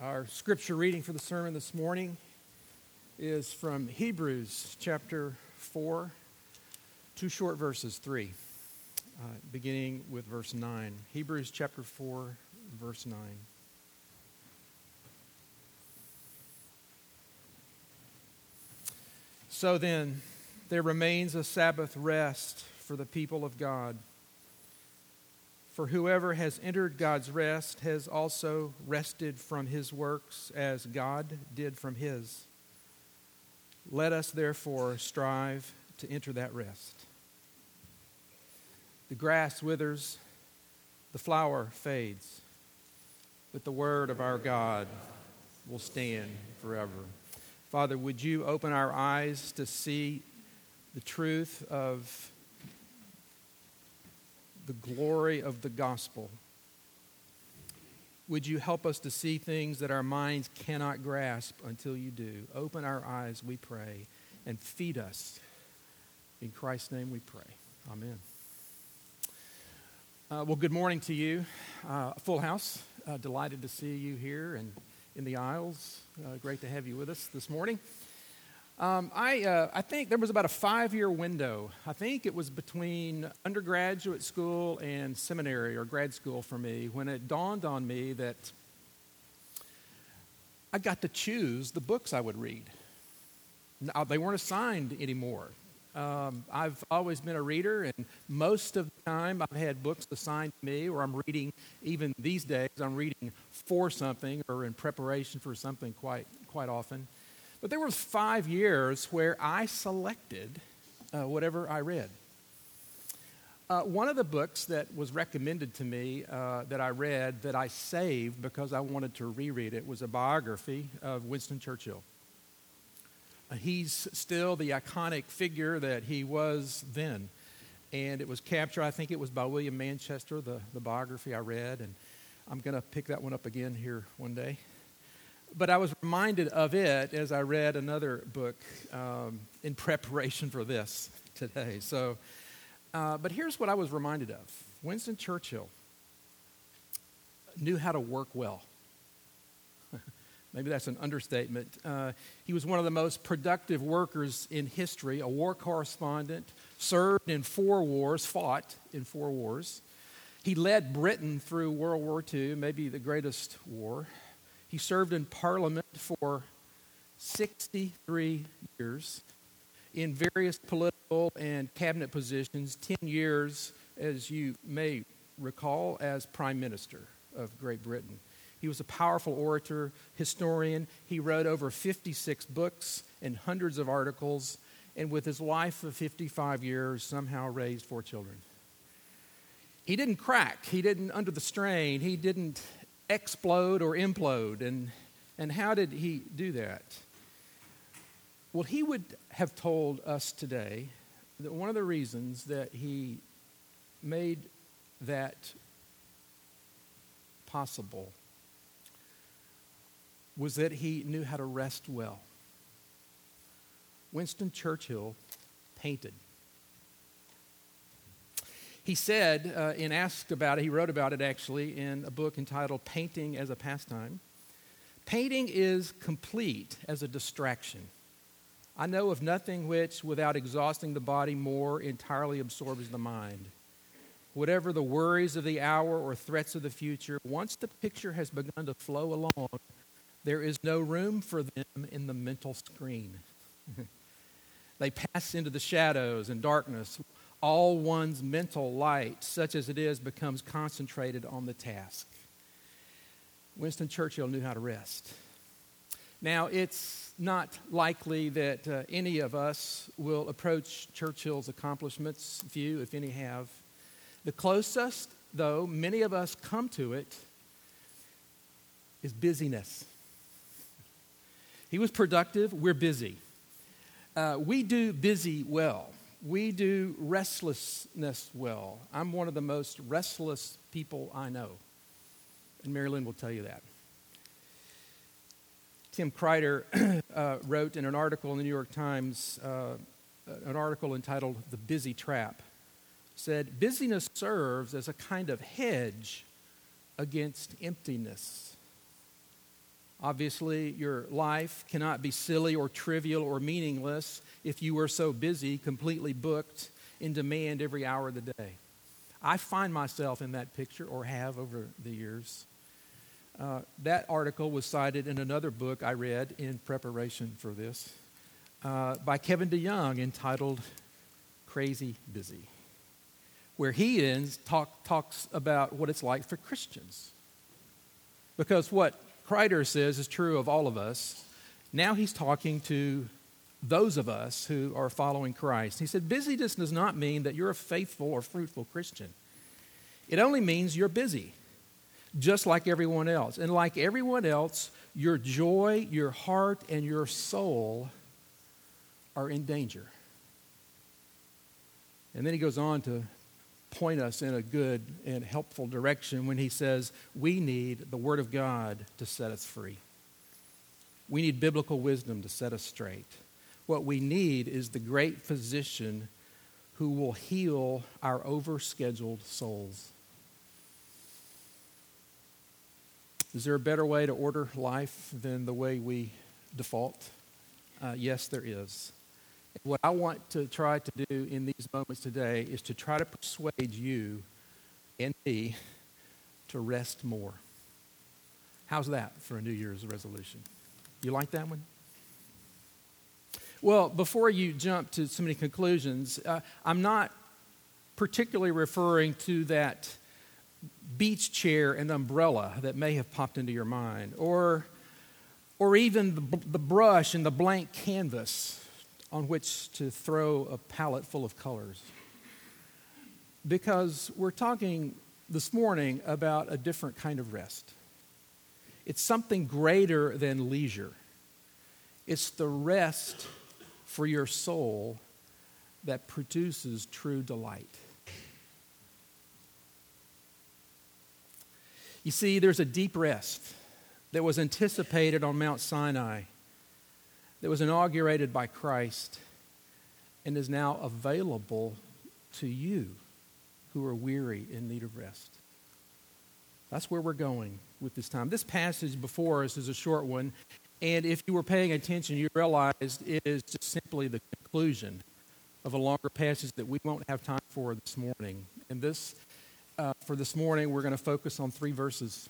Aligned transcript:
Our 0.00 0.28
scripture 0.28 0.76
reading 0.76 1.02
for 1.02 1.12
the 1.12 1.18
sermon 1.18 1.54
this 1.54 1.74
morning 1.74 2.18
is 3.18 3.52
from 3.52 3.88
Hebrews 3.88 4.76
chapter 4.78 5.34
4, 5.56 6.12
two 7.16 7.28
short 7.28 7.56
verses, 7.56 7.98
3, 7.98 8.32
uh, 9.18 9.26
beginning 9.50 10.04
with 10.08 10.24
verse 10.26 10.54
9. 10.54 10.94
Hebrews 11.12 11.50
chapter 11.50 11.82
4, 11.82 12.36
verse 12.80 13.06
9. 13.06 13.18
So 19.48 19.78
then, 19.78 20.22
there 20.68 20.82
remains 20.82 21.34
a 21.34 21.42
Sabbath 21.42 21.96
rest 21.96 22.64
for 22.78 22.94
the 22.94 23.04
people 23.04 23.44
of 23.44 23.58
God. 23.58 23.96
For 25.78 25.86
whoever 25.86 26.34
has 26.34 26.58
entered 26.64 26.98
God's 26.98 27.30
rest 27.30 27.78
has 27.82 28.08
also 28.08 28.74
rested 28.84 29.38
from 29.38 29.68
his 29.68 29.92
works 29.92 30.50
as 30.56 30.84
God 30.84 31.38
did 31.54 31.78
from 31.78 31.94
his. 31.94 32.46
Let 33.88 34.12
us 34.12 34.32
therefore 34.32 34.98
strive 34.98 35.72
to 35.98 36.10
enter 36.10 36.32
that 36.32 36.52
rest. 36.52 37.04
The 39.08 39.14
grass 39.14 39.62
withers, 39.62 40.18
the 41.12 41.18
flower 41.20 41.68
fades, 41.70 42.40
but 43.52 43.62
the 43.62 43.70
word 43.70 44.10
of 44.10 44.20
our 44.20 44.38
God 44.38 44.88
will 45.68 45.78
stand 45.78 46.28
forever. 46.60 46.90
Father, 47.70 47.96
would 47.96 48.20
you 48.20 48.44
open 48.44 48.72
our 48.72 48.92
eyes 48.92 49.52
to 49.52 49.64
see 49.64 50.24
the 50.96 51.00
truth 51.00 51.64
of 51.70 52.32
the 54.68 54.74
glory 54.74 55.42
of 55.42 55.62
the 55.62 55.70
gospel. 55.70 56.30
Would 58.28 58.46
you 58.46 58.58
help 58.58 58.84
us 58.84 58.98
to 59.00 59.10
see 59.10 59.38
things 59.38 59.78
that 59.78 59.90
our 59.90 60.02
minds 60.02 60.50
cannot 60.58 61.02
grasp 61.02 61.58
until 61.66 61.96
you 61.96 62.10
do? 62.10 62.46
Open 62.54 62.84
our 62.84 63.02
eyes, 63.06 63.42
we 63.42 63.56
pray, 63.56 64.06
and 64.44 64.60
feed 64.60 64.98
us. 64.98 65.40
In 66.42 66.50
Christ's 66.50 66.92
name 66.92 67.10
we 67.10 67.20
pray. 67.20 67.50
Amen. 67.90 68.18
Uh, 70.30 70.44
well, 70.46 70.56
good 70.56 70.72
morning 70.72 71.00
to 71.00 71.14
you. 71.14 71.46
Uh, 71.88 72.12
full 72.22 72.38
house. 72.38 72.82
Uh, 73.06 73.16
delighted 73.16 73.62
to 73.62 73.68
see 73.68 73.96
you 73.96 74.16
here 74.16 74.54
and 74.54 74.74
in 75.16 75.24
the 75.24 75.36
aisles. 75.36 76.02
Uh, 76.22 76.36
great 76.42 76.60
to 76.60 76.68
have 76.68 76.86
you 76.86 76.94
with 76.94 77.08
us 77.08 77.30
this 77.32 77.48
morning. 77.48 77.78
Um, 78.78 79.10
I, 79.12 79.42
uh, 79.42 79.70
I 79.74 79.82
think 79.82 80.08
there 80.08 80.18
was 80.18 80.30
about 80.30 80.44
a 80.44 80.48
five 80.48 80.94
year 80.94 81.10
window. 81.10 81.70
I 81.84 81.92
think 81.92 82.26
it 82.26 82.34
was 82.34 82.48
between 82.48 83.28
undergraduate 83.44 84.22
school 84.22 84.78
and 84.78 85.16
seminary 85.16 85.76
or 85.76 85.84
grad 85.84 86.14
school 86.14 86.42
for 86.42 86.58
me 86.58 86.86
when 86.86 87.08
it 87.08 87.26
dawned 87.26 87.64
on 87.64 87.88
me 87.88 88.12
that 88.12 88.52
I 90.72 90.78
got 90.78 91.02
to 91.02 91.08
choose 91.08 91.72
the 91.72 91.80
books 91.80 92.12
I 92.12 92.20
would 92.20 92.36
read. 92.36 92.70
Now, 93.80 94.04
they 94.04 94.18
weren't 94.18 94.36
assigned 94.36 94.96
anymore. 95.00 95.48
Um, 95.96 96.44
I've 96.52 96.84
always 96.88 97.20
been 97.20 97.34
a 97.34 97.42
reader, 97.42 97.82
and 97.82 98.06
most 98.28 98.76
of 98.76 98.86
the 98.86 99.10
time 99.10 99.42
I've 99.42 99.56
had 99.56 99.82
books 99.82 100.06
assigned 100.12 100.52
to 100.60 100.66
me, 100.66 100.88
or 100.88 101.02
I'm 101.02 101.20
reading, 101.26 101.52
even 101.82 102.12
these 102.18 102.44
days, 102.44 102.68
I'm 102.80 102.94
reading 102.94 103.32
for 103.50 103.90
something 103.90 104.42
or 104.48 104.64
in 104.64 104.74
preparation 104.74 105.40
for 105.40 105.56
something 105.56 105.94
quite, 105.94 106.28
quite 106.46 106.68
often. 106.68 107.08
But 107.60 107.70
there 107.70 107.80
were 107.80 107.90
five 107.90 108.46
years 108.46 109.06
where 109.06 109.36
I 109.40 109.66
selected 109.66 110.60
uh, 111.12 111.26
whatever 111.26 111.68
I 111.68 111.80
read. 111.80 112.10
Uh, 113.70 113.80
one 113.82 114.08
of 114.08 114.16
the 114.16 114.24
books 114.24 114.64
that 114.66 114.94
was 114.94 115.12
recommended 115.12 115.74
to 115.74 115.84
me 115.84 116.24
uh, 116.30 116.64
that 116.68 116.80
I 116.80 116.88
read 116.90 117.42
that 117.42 117.54
I 117.54 117.66
saved 117.68 118.40
because 118.40 118.72
I 118.72 118.80
wanted 118.80 119.14
to 119.16 119.26
reread 119.26 119.74
it 119.74 119.86
was 119.86 120.02
a 120.02 120.08
biography 120.08 120.88
of 121.02 121.26
Winston 121.26 121.58
Churchill. 121.58 122.02
Uh, 123.50 123.56
he's 123.56 124.08
still 124.12 124.56
the 124.56 124.70
iconic 124.70 125.24
figure 125.24 125.78
that 125.80 126.04
he 126.04 126.24
was 126.24 126.84
then. 126.94 127.28
And 127.92 128.20
it 128.20 128.28
was 128.28 128.40
captured, 128.40 128.84
I 128.84 128.90
think 128.90 129.10
it 129.10 129.18
was 129.18 129.30
by 129.30 129.46
William 129.46 129.76
Manchester, 129.76 130.40
the, 130.40 130.60
the 130.72 130.80
biography 130.80 131.34
I 131.34 131.40
read. 131.40 131.80
And 131.80 131.94
I'm 132.50 132.60
going 132.60 132.74
to 132.74 132.82
pick 132.82 133.06
that 133.08 133.22
one 133.22 133.32
up 133.32 133.46
again 133.46 133.74
here 133.74 134.06
one 134.16 134.34
day 134.34 134.58
but 135.56 135.70
I 135.70 135.76
was 135.76 135.94
reminded 136.02 136.48
of 136.48 136.74
it 136.74 137.14
as 137.14 137.32
I 137.32 137.42
read 137.42 137.76
another 137.76 138.24
book 138.32 138.56
um, 138.92 139.40
in 139.62 139.74
preparation 139.74 140.50
for 140.50 140.64
this 140.64 141.10
today. 141.34 141.78
So, 141.80 142.18
uh, 142.94 143.18
but 143.18 143.32
here's 143.32 143.58
what 143.58 143.68
I 143.68 143.74
was 143.74 143.90
reminded 143.90 144.30
of 144.30 144.64
Winston 144.82 145.16
Churchill 145.16 145.68
knew 147.60 147.76
how 147.76 147.92
to 147.92 148.00
work 148.00 148.28
well. 148.34 148.62
Maybe 150.52 150.70
that's 150.70 150.86
an 150.86 150.96
understatement. 151.00 151.76
Uh, 151.84 152.12
he 152.44 152.52
was 152.52 152.64
one 152.64 152.78
of 152.78 152.84
the 152.84 152.90
most 152.90 153.22
productive 153.22 153.82
workers 153.82 154.46
in 154.50 154.66
history, 154.66 155.20
a 155.20 155.28
war 155.28 155.54
correspondent, 155.54 156.52
served 156.78 157.28
in 157.28 157.42
four 157.42 157.82
wars, 157.82 158.24
fought 158.24 158.76
in 158.92 159.04
four 159.04 159.30
wars. 159.30 159.82
He 160.44 160.54
led 160.54 160.92
Britain 160.92 161.40
through 161.40 161.72
World 161.72 162.02
War 162.02 162.24
II, 162.32 162.54
maybe 162.54 162.88
the 162.88 163.00
greatest 163.00 163.58
war. 163.66 164.06
He 164.68 164.78
served 164.78 165.12
in 165.12 165.24
Parliament 165.24 165.86
for 165.94 166.42
63 167.16 168.44
years 168.78 169.22
in 169.94 170.14
various 170.14 170.58
political 170.58 171.32
and 171.36 171.72
cabinet 171.74 172.12
positions, 172.12 172.76
10 172.76 172.96
years, 173.02 173.72
as 173.98 174.30
you 174.30 174.54
may 174.64 175.04
recall, 175.38 175.96
as 176.00 176.26
Prime 176.26 176.60
Minister 176.60 177.08
of 177.36 177.58
Great 177.58 177.82
Britain. 177.82 178.20
He 178.60 178.68
was 178.68 178.80
a 178.80 178.84
powerful 178.84 179.32
orator, 179.32 179.92
historian. 180.16 180.86
He 181.06 181.18
wrote 181.18 181.46
over 181.46 181.70
56 181.70 182.44
books 182.46 183.04
and 183.22 183.36
hundreds 183.36 183.78
of 183.78 183.88
articles, 183.88 184.58
and 184.96 185.10
with 185.10 185.24
his 185.24 185.40
life 185.40 185.82
of 185.82 185.96
55 185.96 186.62
years, 186.62 187.02
somehow 187.02 187.48
raised 187.48 187.86
four 187.86 188.02
children. 188.02 188.36
He 189.84 189.96
didn't 189.96 190.16
crack, 190.16 190.66
he 190.66 190.82
didn't, 190.82 191.12
under 191.12 191.30
the 191.30 191.40
strain, 191.40 192.00
he 192.00 192.16
didn't 192.16 192.60
explode 193.08 193.82
or 193.82 193.94
implode. 193.94 194.60
And, 194.60 194.90
and 195.38 195.52
how 195.52 195.74
did 195.74 195.92
he 195.92 196.22
do 196.34 196.52
that? 196.52 196.82
Well, 198.52 198.64
he 198.64 198.82
would 198.82 199.04
have 199.30 199.54
told 199.54 200.00
us 200.06 200.32
today 200.32 200.88
that 201.40 201.52
one 201.52 201.68
of 201.68 201.74
the 201.74 201.84
reasons 201.84 202.44
that 202.44 202.72
he 202.72 203.18
made 204.02 204.38
that 205.00 205.52
possible 207.46 208.12
was 210.36 210.54
that 210.56 210.72
he 210.72 211.02
knew 211.04 211.24
how 211.24 211.36
to 211.36 211.44
rest 211.44 211.88
well. 211.88 212.20
Winston 214.12 214.50
Churchill 214.50 215.14
painted. 215.76 216.14
He 218.88 218.94
said, 218.94 219.52
uh, 219.54 219.74
and 219.76 219.92
asked 219.92 220.32
about 220.32 220.58
it, 220.58 220.62
he 220.62 220.70
wrote 220.70 220.88
about 220.88 221.12
it 221.12 221.20
actually 221.20 221.76
in 221.76 222.06
a 222.06 222.10
book 222.10 222.38
entitled 222.38 222.86
Painting 222.86 223.36
as 223.36 223.50
a 223.50 223.54
Pastime. 223.54 224.18
Painting 225.04 225.46
is 225.46 225.92
complete 225.92 226.78
as 226.88 227.02
a 227.02 227.08
distraction. 227.08 227.86
I 228.78 228.86
know 228.86 229.10
of 229.10 229.20
nothing 229.20 229.68
which, 229.68 230.02
without 230.02 230.36
exhausting 230.36 230.94
the 230.94 231.00
body 231.00 231.34
more, 231.34 231.82
entirely 231.82 232.40
absorbs 232.40 232.88
the 232.88 232.96
mind. 232.96 233.50
Whatever 234.32 234.72
the 234.72 234.82
worries 234.82 235.36
of 235.36 235.44
the 235.44 235.60
hour 235.60 236.00
or 236.00 236.14
threats 236.14 236.54
of 236.54 236.62
the 236.62 236.70
future, 236.70 237.18
once 237.26 237.56
the 237.56 237.68
picture 237.68 238.12
has 238.14 238.30
begun 238.30 238.64
to 238.64 238.72
flow 238.72 239.12
along, 239.12 239.58
there 240.24 240.40
is 240.40 240.56
no 240.62 240.80
room 240.80 241.20
for 241.20 241.42
them 241.42 241.86
in 241.92 242.06
the 242.06 242.14
mental 242.14 242.54
screen. 242.54 243.18
they 244.78 244.90
pass 244.90 245.34
into 245.34 245.50
the 245.50 245.60
shadows 245.60 246.30
and 246.30 246.40
darkness 246.40 246.98
all 247.40 247.78
one's 247.78 248.22
mental 248.22 248.74
light, 248.74 249.22
such 249.22 249.54
as 249.54 249.68
it 249.68 249.78
is, 249.78 250.00
becomes 250.00 250.42
concentrated 250.42 251.24
on 251.24 251.46
the 251.46 251.54
task. 251.54 252.08
Winston 253.56 253.88
Churchill 253.88 254.28
knew 254.28 254.40
how 254.40 254.52
to 254.52 254.60
rest. 254.60 255.12
Now, 256.20 256.46
it's 256.46 257.12
not 257.18 257.56
likely 257.70 258.28
that 258.30 258.66
uh, 258.66 258.82
any 258.88 259.20
of 259.20 259.34
us 259.34 259.88
will 259.96 260.28
approach 260.28 260.92
Churchill's 260.92 261.48
accomplishments, 261.48 262.42
few, 262.48 262.80
if 262.80 262.92
any, 262.92 263.10
have. 263.10 263.48
The 264.24 264.32
closest, 264.32 265.12
though, 265.32 265.66
many 265.66 266.02
of 266.02 266.12
us 266.12 266.34
come 266.34 266.68
to 266.70 266.92
it 266.92 267.16
is 269.02 269.12
busyness. 269.12 269.84
He 271.70 271.78
was 271.78 271.92
productive, 271.92 272.52
we're 272.52 272.74
busy. 272.74 273.18
Uh, 274.16 274.38
we 274.44 274.64
do 274.64 274.92
busy 274.92 275.44
well 275.46 275.90
we 276.24 276.52
do 276.52 276.94
restlessness 276.98 278.30
well. 278.34 278.78
I'm 278.92 279.12
one 279.12 279.28
of 279.28 279.34
the 279.34 279.40
most 279.40 279.78
restless 279.80 280.58
people 280.72 281.10
I 281.14 281.28
know. 281.28 281.52
And 282.64 282.74
Marilyn 282.74 283.04
will 283.04 283.12
tell 283.12 283.30
you 283.30 283.42
that. 283.44 283.62
Tim 285.92 286.10
Kreider 286.10 287.02
uh, 287.14 287.38
wrote 287.46 287.76
in 287.76 287.84
an 287.84 287.94
article 287.94 288.32
in 288.32 288.38
the 288.38 288.44
New 288.44 288.48
York 288.48 288.70
Times, 288.70 289.38
uh, 289.42 289.76
an 290.44 290.56
article 290.56 290.94
entitled 290.94 291.36
The 291.50 291.56
Busy 291.56 291.94
Trap, 291.94 292.42
said, 293.16 293.58
Busyness 293.58 294.08
serves 294.14 294.74
as 294.74 294.88
a 294.88 294.92
kind 294.92 295.30
of 295.30 295.40
hedge 295.40 296.24
against 296.98 297.54
emptiness. 297.60 298.56
Obviously, 300.00 300.70
your 300.70 301.06
life 301.10 301.64
cannot 301.68 302.02
be 302.02 302.10
silly 302.10 302.54
or 302.54 302.68
trivial 302.68 303.22
or 303.22 303.40
meaningless 303.40 304.22
if 304.44 304.62
you 304.62 304.78
are 304.78 304.88
so 304.88 305.12
busy, 305.12 305.58
completely 305.58 306.12
booked, 306.12 306.70
in 307.00 307.12
demand 307.12 307.62
every 307.62 307.84
hour 307.84 308.08
of 308.08 308.14
the 308.14 308.20
day. 308.20 308.52
I 309.22 309.36
find 309.36 309.74
myself 309.74 310.22
in 310.22 310.32
that 310.32 310.56
picture, 310.56 310.86
or 310.86 311.04
have 311.04 311.38
over 311.38 311.66
the 311.82 311.90
years. 311.90 312.46
Uh, 313.40 313.60
that 313.82 314.04
article 314.08 314.50
was 314.50 314.66
cited 314.66 315.06
in 315.06 315.18
another 315.18 315.50
book 315.50 315.82
I 315.82 315.92
read 315.92 316.34
in 316.38 316.58
preparation 316.58 317.34
for 317.38 317.50
this 317.50 317.92
uh, 318.64 318.96
by 319.04 319.18
Kevin 319.18 319.48
DeYoung 319.48 319.98
entitled 319.98 320.60
Crazy 321.46 321.94
Busy, 322.12 322.42
where 323.56 323.72
he 323.72 324.04
ends, 324.04 324.38
talk, 324.38 324.84
talks 324.84 325.28
about 325.32 325.72
what 325.72 325.88
it's 325.88 326.02
like 326.02 326.26
for 326.26 326.36
Christians. 326.36 327.10
Because 328.36 328.70
what 328.70 329.00
Kreider 329.28 329.66
says 329.66 329.98
is 329.98 330.08
true 330.08 330.38
of 330.38 330.48
all 330.48 330.66
of 330.66 330.78
us. 330.78 331.24
Now 331.72 331.94
he's 331.94 332.12
talking 332.12 332.60
to 332.62 333.08
those 333.62 333.98
of 333.98 334.08
us 334.08 334.46
who 334.46 334.72
are 334.74 334.88
following 334.88 335.34
Christ. 335.34 335.80
He 335.80 335.86
said, 335.86 336.08
Busyness 336.08 336.54
does 336.54 336.72
not 336.72 336.96
mean 336.96 337.24
that 337.24 337.34
you're 337.34 337.50
a 337.50 337.54
faithful 337.54 338.10
or 338.10 338.22
fruitful 338.22 338.64
Christian. 338.66 339.12
It 340.08 340.18
only 340.18 340.40
means 340.40 340.76
you're 340.76 340.88
busy, 340.88 341.34
just 342.18 342.46
like 342.46 342.66
everyone 342.66 343.08
else. 343.08 343.36
And 343.36 343.52
like 343.52 343.76
everyone 343.76 344.24
else, 344.24 344.70
your 344.94 345.18
joy, 345.18 345.86
your 345.90 346.10
heart, 346.10 346.62
and 346.70 346.82
your 346.82 347.06
soul 347.06 347.90
are 349.14 349.28
in 349.28 349.44
danger. 349.44 349.86
And 352.14 352.24
then 352.24 352.32
he 352.32 352.38
goes 352.38 352.56
on 352.56 352.80
to 352.82 353.02
point 353.70 354.00
us 354.00 354.22
in 354.22 354.34
a 354.34 354.42
good 354.42 354.82
and 355.04 355.24
helpful 355.24 355.66
direction 355.66 356.26
when 356.26 356.38
he 356.38 356.48
says, 356.48 356.92
We 357.14 357.40
need 357.40 357.90
the 357.90 357.96
Word 357.96 358.18
of 358.18 358.30
God 358.30 358.84
to 358.98 359.06
set 359.06 359.30
us 359.30 359.44
free. 359.44 359.78
We 361.08 361.22
need 361.22 361.40
biblical 361.40 361.80
wisdom 361.80 362.22
to 362.22 362.28
set 362.28 362.52
us 362.52 362.62
straight. 362.62 363.06
What 363.66 363.84
we 363.84 364.00
need 364.00 364.48
is 364.48 364.70
the 364.70 364.78
great 364.78 365.22
physician 365.22 366.08
who 366.74 366.90
will 366.90 367.12
heal 367.12 367.82
our 368.02 368.20
overscheduled 368.20 369.22
souls. 369.24 369.90
Is 373.34 373.44
there 373.44 373.54
a 373.54 373.60
better 373.60 373.84
way 373.84 374.06
to 374.06 374.12
order 374.12 374.48
life 374.54 375.10
than 375.12 375.44
the 375.44 375.52
way 375.52 375.78
we 375.78 376.12
default? 376.56 377.10
Uh, 377.82 377.94
yes, 377.96 378.28
there 378.28 378.42
is. 378.44 378.92
What 379.62 379.80
I 379.82 379.90
want 379.90 380.28
to 380.30 380.46
try 380.46 380.78
to 380.78 380.92
do 381.08 381.28
in 381.30 381.46
these 381.46 381.68
moments 381.72 382.00
today 382.00 382.42
is 382.42 382.62
to 382.62 382.74
try 382.74 382.98
to 382.98 383.04
persuade 383.04 383.72
you 383.72 384.22
and 385.00 385.14
me 385.24 385.56
to 386.48 386.60
rest 386.60 387.04
more. 387.04 387.34
How's 388.66 388.88
that 388.88 389.20
for 389.20 389.38
a 389.38 389.42
New 389.42 389.50
Year's 389.52 389.84
resolution? 389.86 390.40
You 391.02 391.12
like 391.12 391.30
that 391.32 391.48
one? 391.48 391.62
Well, 393.60 393.88
before 393.88 394.30
you 394.30 394.52
jump 394.52 394.90
to 394.92 395.06
so 395.06 395.22
many 395.22 395.34
conclusions, 395.34 396.20
uh, 396.24 396.40
I'm 396.64 396.82
not 396.82 397.10
particularly 397.96 398.52
referring 398.52 399.14
to 399.14 399.44
that 399.46 399.88
beach 400.96 401.32
chair 401.32 401.72
and 401.72 401.90
umbrella 401.90 402.54
that 402.60 402.76
may 402.76 402.94
have 402.94 403.12
popped 403.12 403.38
into 403.38 403.52
your 403.52 403.64
mind, 403.64 404.14
or, 404.16 404.66
or 405.58 405.74
even 405.74 406.14
the, 406.14 406.38
the 406.46 406.58
brush 406.58 407.14
and 407.14 407.26
the 407.26 407.30
blank 407.30 407.72
canvas 407.72 408.64
on 409.10 409.28
which 409.28 409.70
to 409.72 409.90
throw 409.90 410.44
a 410.46 410.58
palette 410.58 411.06
full 411.06 411.24
of 411.24 411.36
colors. 411.36 411.82
Because 413.46 414.10
we're 414.16 414.30
talking 414.30 414.94
this 415.28 415.52
morning 415.52 416.00
about 416.06 416.52
a 416.52 416.56
different 416.56 416.96
kind 416.96 417.20
of 417.20 417.32
rest. 417.32 417.72
It's 418.84 419.02
something 419.02 419.46
greater 419.46 420.16
than 420.16 420.50
leisure. 420.50 420.92
It's 422.06 422.30
the 422.30 422.48
rest 422.48 423.26
for 423.84 424.06
your 424.06 424.26
soul 424.26 424.98
that 425.84 426.08
produces 426.08 426.86
true 426.86 427.22
delight. 427.22 427.74
You 432.02 432.10
see, 432.10 432.38
there's 432.38 432.60
a 432.60 432.64
deep 432.64 432.96
rest 432.96 433.54
that 434.12 434.24
was 434.24 434.38
anticipated 434.38 435.22
on 435.22 435.36
Mount 435.38 435.60
Sinai, 435.60 436.22
that 437.40 437.48
was 437.48 437.60
inaugurated 437.60 438.32
by 438.32 438.46
Christ, 438.46 439.18
and 440.24 440.36
is 440.36 440.48
now 440.48 440.78
available 440.82 441.74
to 442.34 442.46
you 442.46 442.90
who 443.72 443.86
are 443.86 443.94
weary 443.94 444.46
in 444.52 444.68
need 444.68 444.82
of 444.82 444.96
rest. 444.96 445.38
That's 446.70 446.90
where 446.90 447.00
we're 447.00 447.12
going 447.12 447.58
with 447.80 447.94
this 447.94 448.08
time. 448.08 448.28
This 448.28 448.44
passage 448.44 449.00
before 449.00 449.44
us 449.44 449.56
is 449.56 449.68
a 449.68 449.74
short 449.74 450.04
one, 450.04 450.32
and 450.82 451.06
if 451.06 451.22
you 451.26 451.34
were 451.34 451.42
paying 451.42 451.72
attention, 451.72 452.16
you 452.16 452.28
realized 452.34 453.06
it 453.06 453.22
is 453.24 453.42
just 453.42 453.64
simply 453.64 454.08
the 454.08 454.20
conclusion 454.36 455.02
of 455.64 455.74
a 455.74 455.78
longer 455.78 456.08
passage 456.08 456.52
that 456.56 456.66
we 456.66 456.78
won't 456.84 457.02
have 457.08 457.22
time 457.22 457.40
for 457.48 457.74
this 457.74 457.96
morning. 457.96 458.46
And 458.70 458.80
this, 458.80 459.14
uh, 459.78 459.92
for 460.06 460.14
this 460.14 460.36
morning, 460.36 460.70
we're 460.70 460.82
going 460.82 460.96
to 460.96 461.02
focus 461.02 461.40
on 461.40 461.50
three 461.50 461.72
verses. 461.72 462.28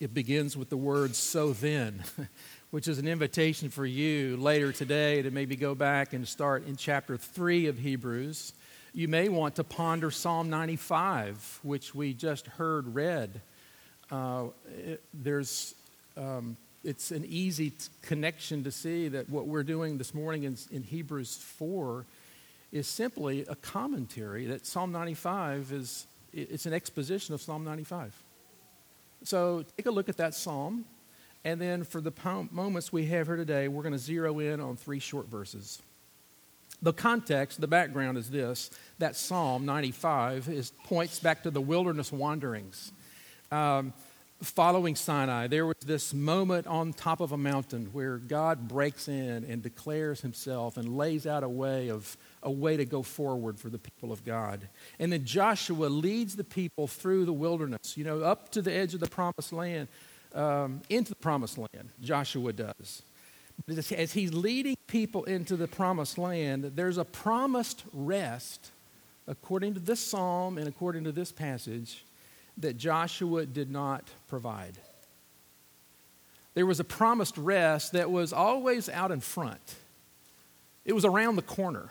It 0.00 0.12
begins 0.12 0.56
with 0.56 0.70
the 0.70 0.76
words, 0.76 1.16
so 1.18 1.52
then, 1.52 2.02
which 2.72 2.88
is 2.88 2.98
an 2.98 3.06
invitation 3.06 3.68
for 3.68 3.86
you 3.86 4.36
later 4.36 4.72
today 4.72 5.22
to 5.22 5.30
maybe 5.30 5.54
go 5.54 5.76
back 5.76 6.12
and 6.12 6.26
start 6.26 6.66
in 6.66 6.74
chapter 6.74 7.16
3 7.16 7.68
of 7.68 7.78
Hebrews. 7.78 8.54
You 8.92 9.06
may 9.06 9.28
want 9.28 9.54
to 9.56 9.64
ponder 9.64 10.10
Psalm 10.10 10.50
95, 10.50 11.60
which 11.62 11.94
we 11.94 12.12
just 12.12 12.48
heard 12.48 12.92
read. 12.92 13.40
Uh, 14.10 14.46
it, 14.84 15.00
there's 15.14 15.76
um, 16.16 16.56
it's 16.82 17.12
an 17.12 17.24
easy 17.28 17.70
t- 17.70 17.86
connection 18.02 18.64
to 18.64 18.72
see 18.72 19.06
that 19.08 19.30
what 19.30 19.46
we're 19.46 19.62
doing 19.62 19.96
this 19.96 20.12
morning 20.12 20.42
in, 20.42 20.56
in 20.72 20.82
Hebrews 20.82 21.36
4 21.36 22.04
is 22.72 22.88
simply 22.88 23.46
a 23.48 23.54
commentary 23.54 24.46
that 24.46 24.66
Psalm 24.66 24.90
95 24.90 25.70
is 25.70 26.06
it's 26.32 26.66
an 26.66 26.72
exposition 26.72 27.32
of 27.32 27.40
Psalm 27.40 27.62
95. 27.62 28.23
So 29.24 29.64
take 29.76 29.86
a 29.86 29.90
look 29.90 30.08
at 30.08 30.18
that 30.18 30.34
psalm, 30.34 30.84
and 31.44 31.60
then 31.60 31.82
for 31.82 32.00
the 32.00 32.12
moments 32.50 32.92
we 32.92 33.06
have 33.06 33.26
here 33.26 33.36
today, 33.36 33.68
we're 33.68 33.82
going 33.82 33.92
to 33.92 33.98
zero 33.98 34.38
in 34.38 34.60
on 34.60 34.76
three 34.76 34.98
short 34.98 35.28
verses. 35.28 35.80
The 36.82 36.92
context, 36.92 37.60
the 37.60 37.66
background 37.66 38.18
is 38.18 38.30
this 38.30 38.70
that 38.98 39.16
Psalm 39.16 39.64
95 39.64 40.48
is, 40.48 40.72
points 40.84 41.18
back 41.18 41.42
to 41.44 41.50
the 41.50 41.60
wilderness 41.60 42.12
wanderings. 42.12 42.92
Um, 43.50 43.94
following 44.44 44.94
Sinai, 44.96 45.46
there 45.46 45.66
was 45.66 45.76
this 45.84 46.14
moment 46.14 46.66
on 46.66 46.92
top 46.92 47.20
of 47.20 47.32
a 47.32 47.36
mountain 47.36 47.90
where 47.92 48.18
God 48.18 48.68
breaks 48.68 49.08
in 49.08 49.44
and 49.44 49.62
declares 49.62 50.20
himself 50.20 50.76
and 50.76 50.96
lays 50.96 51.26
out 51.26 51.42
a 51.42 51.48
way 51.48 51.88
of 51.88 52.16
a 52.42 52.50
way 52.50 52.76
to 52.76 52.84
go 52.84 53.02
forward 53.02 53.58
for 53.58 53.70
the 53.70 53.78
people 53.78 54.12
of 54.12 54.24
God. 54.24 54.68
And 54.98 55.12
then 55.12 55.24
Joshua 55.24 55.86
leads 55.86 56.36
the 56.36 56.44
people 56.44 56.86
through 56.86 57.24
the 57.24 57.32
wilderness, 57.32 57.96
you 57.96 58.04
know, 58.04 58.20
up 58.20 58.50
to 58.50 58.62
the 58.62 58.72
edge 58.72 58.94
of 58.94 59.00
the 59.00 59.08
promised 59.08 59.52
land, 59.52 59.88
um, 60.34 60.82
into 60.90 61.10
the 61.10 61.16
promised 61.16 61.58
land. 61.58 61.88
Joshua 62.02 62.52
does. 62.52 63.02
As 63.96 64.12
he's 64.12 64.34
leading 64.34 64.76
people 64.86 65.24
into 65.24 65.56
the 65.56 65.68
promised 65.68 66.18
land, 66.18 66.72
there's 66.74 66.98
a 66.98 67.04
promised 67.04 67.84
rest, 67.92 68.70
according 69.26 69.74
to 69.74 69.80
this 69.80 70.00
psalm 70.00 70.58
and 70.58 70.68
according 70.68 71.04
to 71.04 71.12
this 71.12 71.32
passage, 71.32 72.04
that 72.58 72.76
Joshua 72.76 73.46
did 73.46 73.70
not 73.70 74.08
provide. 74.28 74.74
There 76.54 76.66
was 76.66 76.78
a 76.78 76.84
promised 76.84 77.36
rest 77.36 77.92
that 77.92 78.10
was 78.10 78.32
always 78.32 78.88
out 78.88 79.10
in 79.10 79.20
front, 79.20 79.76
it 80.84 80.92
was 80.92 81.04
around 81.04 81.36
the 81.36 81.42
corner. 81.42 81.88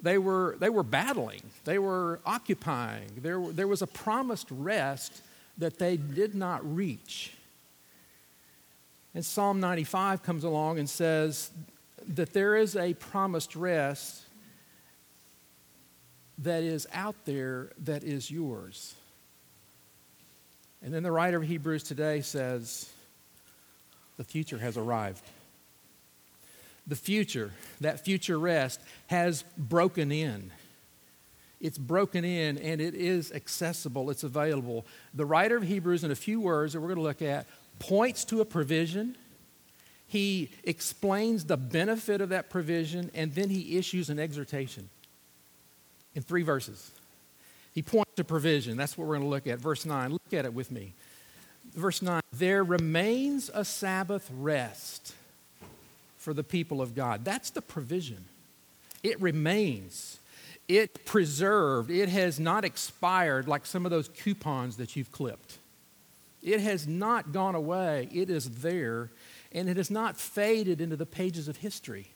They 0.00 0.16
were, 0.16 0.56
they 0.60 0.70
were 0.70 0.84
battling, 0.84 1.42
they 1.64 1.78
were 1.78 2.20
occupying. 2.24 3.10
There, 3.16 3.40
there 3.50 3.66
was 3.66 3.82
a 3.82 3.86
promised 3.86 4.46
rest 4.50 5.22
that 5.58 5.78
they 5.78 5.96
did 5.96 6.36
not 6.36 6.64
reach. 6.76 7.32
And 9.12 9.24
Psalm 9.24 9.58
95 9.58 10.22
comes 10.22 10.44
along 10.44 10.78
and 10.78 10.88
says 10.88 11.50
that 12.06 12.32
there 12.32 12.56
is 12.56 12.76
a 12.76 12.94
promised 12.94 13.56
rest 13.56 14.22
that 16.38 16.62
is 16.62 16.86
out 16.92 17.16
there 17.24 17.72
that 17.78 18.04
is 18.04 18.30
yours. 18.30 18.94
And 20.82 20.94
then 20.94 21.02
the 21.02 21.10
writer 21.12 21.38
of 21.38 21.42
Hebrews 21.42 21.82
today 21.82 22.20
says, 22.20 22.88
the 24.16 24.24
future 24.24 24.58
has 24.58 24.76
arrived. 24.76 25.22
The 26.86 26.96
future, 26.96 27.52
that 27.80 28.04
future 28.04 28.38
rest, 28.38 28.80
has 29.08 29.44
broken 29.56 30.10
in. 30.10 30.50
It's 31.60 31.78
broken 31.78 32.24
in 32.24 32.58
and 32.58 32.80
it 32.80 32.94
is 32.94 33.32
accessible, 33.32 34.10
it's 34.10 34.22
available. 34.22 34.86
The 35.14 35.26
writer 35.26 35.56
of 35.56 35.64
Hebrews, 35.64 36.04
in 36.04 36.10
a 36.10 36.16
few 36.16 36.40
words 36.40 36.72
that 36.72 36.80
we're 36.80 36.88
going 36.88 36.96
to 36.96 37.02
look 37.02 37.22
at, 37.22 37.46
points 37.78 38.24
to 38.26 38.40
a 38.40 38.44
provision. 38.44 39.16
He 40.06 40.50
explains 40.64 41.44
the 41.44 41.56
benefit 41.56 42.20
of 42.20 42.30
that 42.30 42.48
provision, 42.48 43.10
and 43.14 43.34
then 43.34 43.50
he 43.50 43.76
issues 43.76 44.08
an 44.08 44.18
exhortation 44.18 44.88
in 46.14 46.22
three 46.22 46.42
verses. 46.42 46.90
He 47.78 47.82
points 47.82 48.10
to 48.16 48.24
provision. 48.24 48.76
That's 48.76 48.98
what 48.98 49.06
we're 49.06 49.18
going 49.18 49.28
to 49.28 49.30
look 49.30 49.46
at. 49.46 49.60
Verse 49.60 49.86
9. 49.86 50.10
Look 50.10 50.32
at 50.32 50.44
it 50.44 50.52
with 50.52 50.72
me. 50.72 50.94
Verse 51.76 52.02
9 52.02 52.20
There 52.32 52.64
remains 52.64 53.52
a 53.54 53.64
Sabbath 53.64 54.28
rest 54.36 55.14
for 56.16 56.34
the 56.34 56.42
people 56.42 56.82
of 56.82 56.96
God. 56.96 57.24
That's 57.24 57.50
the 57.50 57.62
provision. 57.62 58.24
It 59.04 59.20
remains. 59.20 60.18
It 60.66 61.04
preserved. 61.04 61.88
It 61.88 62.08
has 62.08 62.40
not 62.40 62.64
expired 62.64 63.46
like 63.46 63.64
some 63.64 63.84
of 63.84 63.92
those 63.92 64.08
coupons 64.08 64.76
that 64.78 64.96
you've 64.96 65.12
clipped. 65.12 65.58
It 66.42 66.58
has 66.58 66.88
not 66.88 67.30
gone 67.30 67.54
away. 67.54 68.08
It 68.12 68.28
is 68.28 68.58
there, 68.58 69.10
and 69.52 69.68
it 69.68 69.76
has 69.76 69.88
not 69.88 70.16
faded 70.16 70.80
into 70.80 70.96
the 70.96 71.06
pages 71.06 71.46
of 71.46 71.58
history. 71.58 72.08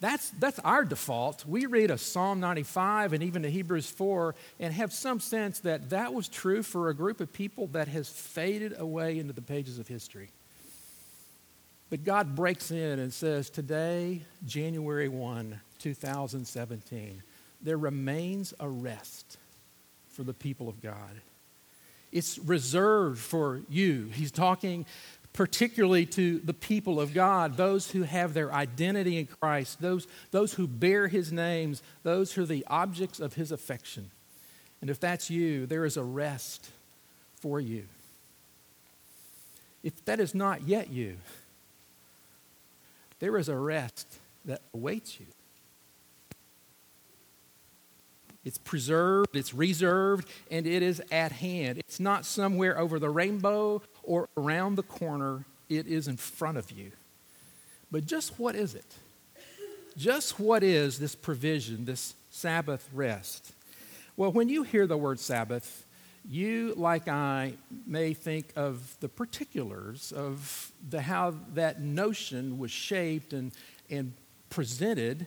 That's, 0.00 0.30
that's 0.30 0.60
our 0.60 0.84
default. 0.84 1.44
We 1.44 1.66
read 1.66 1.90
a 1.90 1.98
Psalm 1.98 2.38
95 2.38 3.12
and 3.12 3.22
even 3.22 3.44
a 3.44 3.50
Hebrews 3.50 3.90
4 3.90 4.34
and 4.60 4.72
have 4.72 4.92
some 4.92 5.18
sense 5.18 5.60
that 5.60 5.90
that 5.90 6.14
was 6.14 6.28
true 6.28 6.62
for 6.62 6.88
a 6.88 6.94
group 6.94 7.20
of 7.20 7.32
people 7.32 7.66
that 7.68 7.88
has 7.88 8.08
faded 8.08 8.78
away 8.78 9.18
into 9.18 9.32
the 9.32 9.42
pages 9.42 9.78
of 9.78 9.88
history. 9.88 10.30
But 11.90 12.04
God 12.04 12.36
breaks 12.36 12.70
in 12.70 12.98
and 13.00 13.12
says, 13.12 13.50
Today, 13.50 14.22
January 14.46 15.08
1, 15.08 15.58
2017, 15.80 17.22
there 17.60 17.78
remains 17.78 18.54
a 18.60 18.68
rest 18.68 19.38
for 20.10 20.22
the 20.22 20.34
people 20.34 20.68
of 20.68 20.80
God. 20.80 21.20
It's 22.12 22.38
reserved 22.38 23.18
for 23.18 23.62
you. 23.68 24.04
He's 24.12 24.30
talking 24.30 24.86
particularly 25.38 26.04
to 26.04 26.40
the 26.40 26.52
people 26.52 27.00
of 27.00 27.14
God, 27.14 27.56
those 27.56 27.92
who 27.92 28.02
have 28.02 28.34
their 28.34 28.52
identity 28.52 29.18
in 29.18 29.26
Christ, 29.26 29.80
those, 29.80 30.08
those 30.32 30.54
who 30.54 30.66
bear 30.66 31.06
his 31.06 31.30
names, 31.30 31.80
those 32.02 32.32
who 32.32 32.42
are 32.42 32.46
the 32.46 32.66
objects 32.66 33.20
of 33.20 33.34
his 33.34 33.52
affection. 33.52 34.10
And 34.80 34.90
if 34.90 34.98
that's 34.98 35.30
you, 35.30 35.64
there 35.64 35.84
is 35.84 35.96
a 35.96 36.02
rest 36.02 36.68
for 37.36 37.60
you. 37.60 37.84
If 39.84 40.04
that 40.06 40.18
is 40.18 40.34
not 40.34 40.66
yet 40.66 40.90
you, 40.90 41.18
there 43.20 43.38
is 43.38 43.48
a 43.48 43.56
rest 43.56 44.18
that 44.44 44.60
awaits 44.74 45.20
you. 45.20 45.26
It's 48.44 48.58
preserved, 48.58 49.36
it's 49.36 49.52
reserved, 49.52 50.26
and 50.50 50.66
it 50.66 50.82
is 50.82 51.02
at 51.12 51.32
hand. 51.32 51.78
It's 51.78 52.00
not 52.00 52.24
somewhere 52.24 52.78
over 52.78 52.98
the 52.98 53.10
rainbow 53.10 53.82
or 54.08 54.30
around 54.38 54.76
the 54.76 54.82
corner, 54.82 55.44
it 55.68 55.86
is 55.86 56.08
in 56.08 56.16
front 56.16 56.56
of 56.56 56.72
you. 56.72 56.90
But 57.90 58.06
just 58.06 58.38
what 58.38 58.56
is 58.56 58.74
it? 58.74 58.96
Just 59.96 60.40
what 60.40 60.62
is 60.62 60.98
this 60.98 61.14
provision, 61.14 61.84
this 61.84 62.14
Sabbath 62.30 62.88
rest? 62.94 63.52
Well, 64.16 64.32
when 64.32 64.48
you 64.48 64.62
hear 64.62 64.86
the 64.86 64.96
word 64.96 65.20
Sabbath, 65.20 65.84
you, 66.26 66.72
like 66.76 67.06
I, 67.06 67.52
may 67.86 68.14
think 68.14 68.50
of 68.56 68.96
the 69.00 69.08
particulars 69.08 70.10
of 70.12 70.72
the, 70.88 71.02
how 71.02 71.34
that 71.54 71.82
notion 71.82 72.58
was 72.58 72.70
shaped 72.70 73.34
and, 73.34 73.52
and 73.90 74.14
presented, 74.48 75.26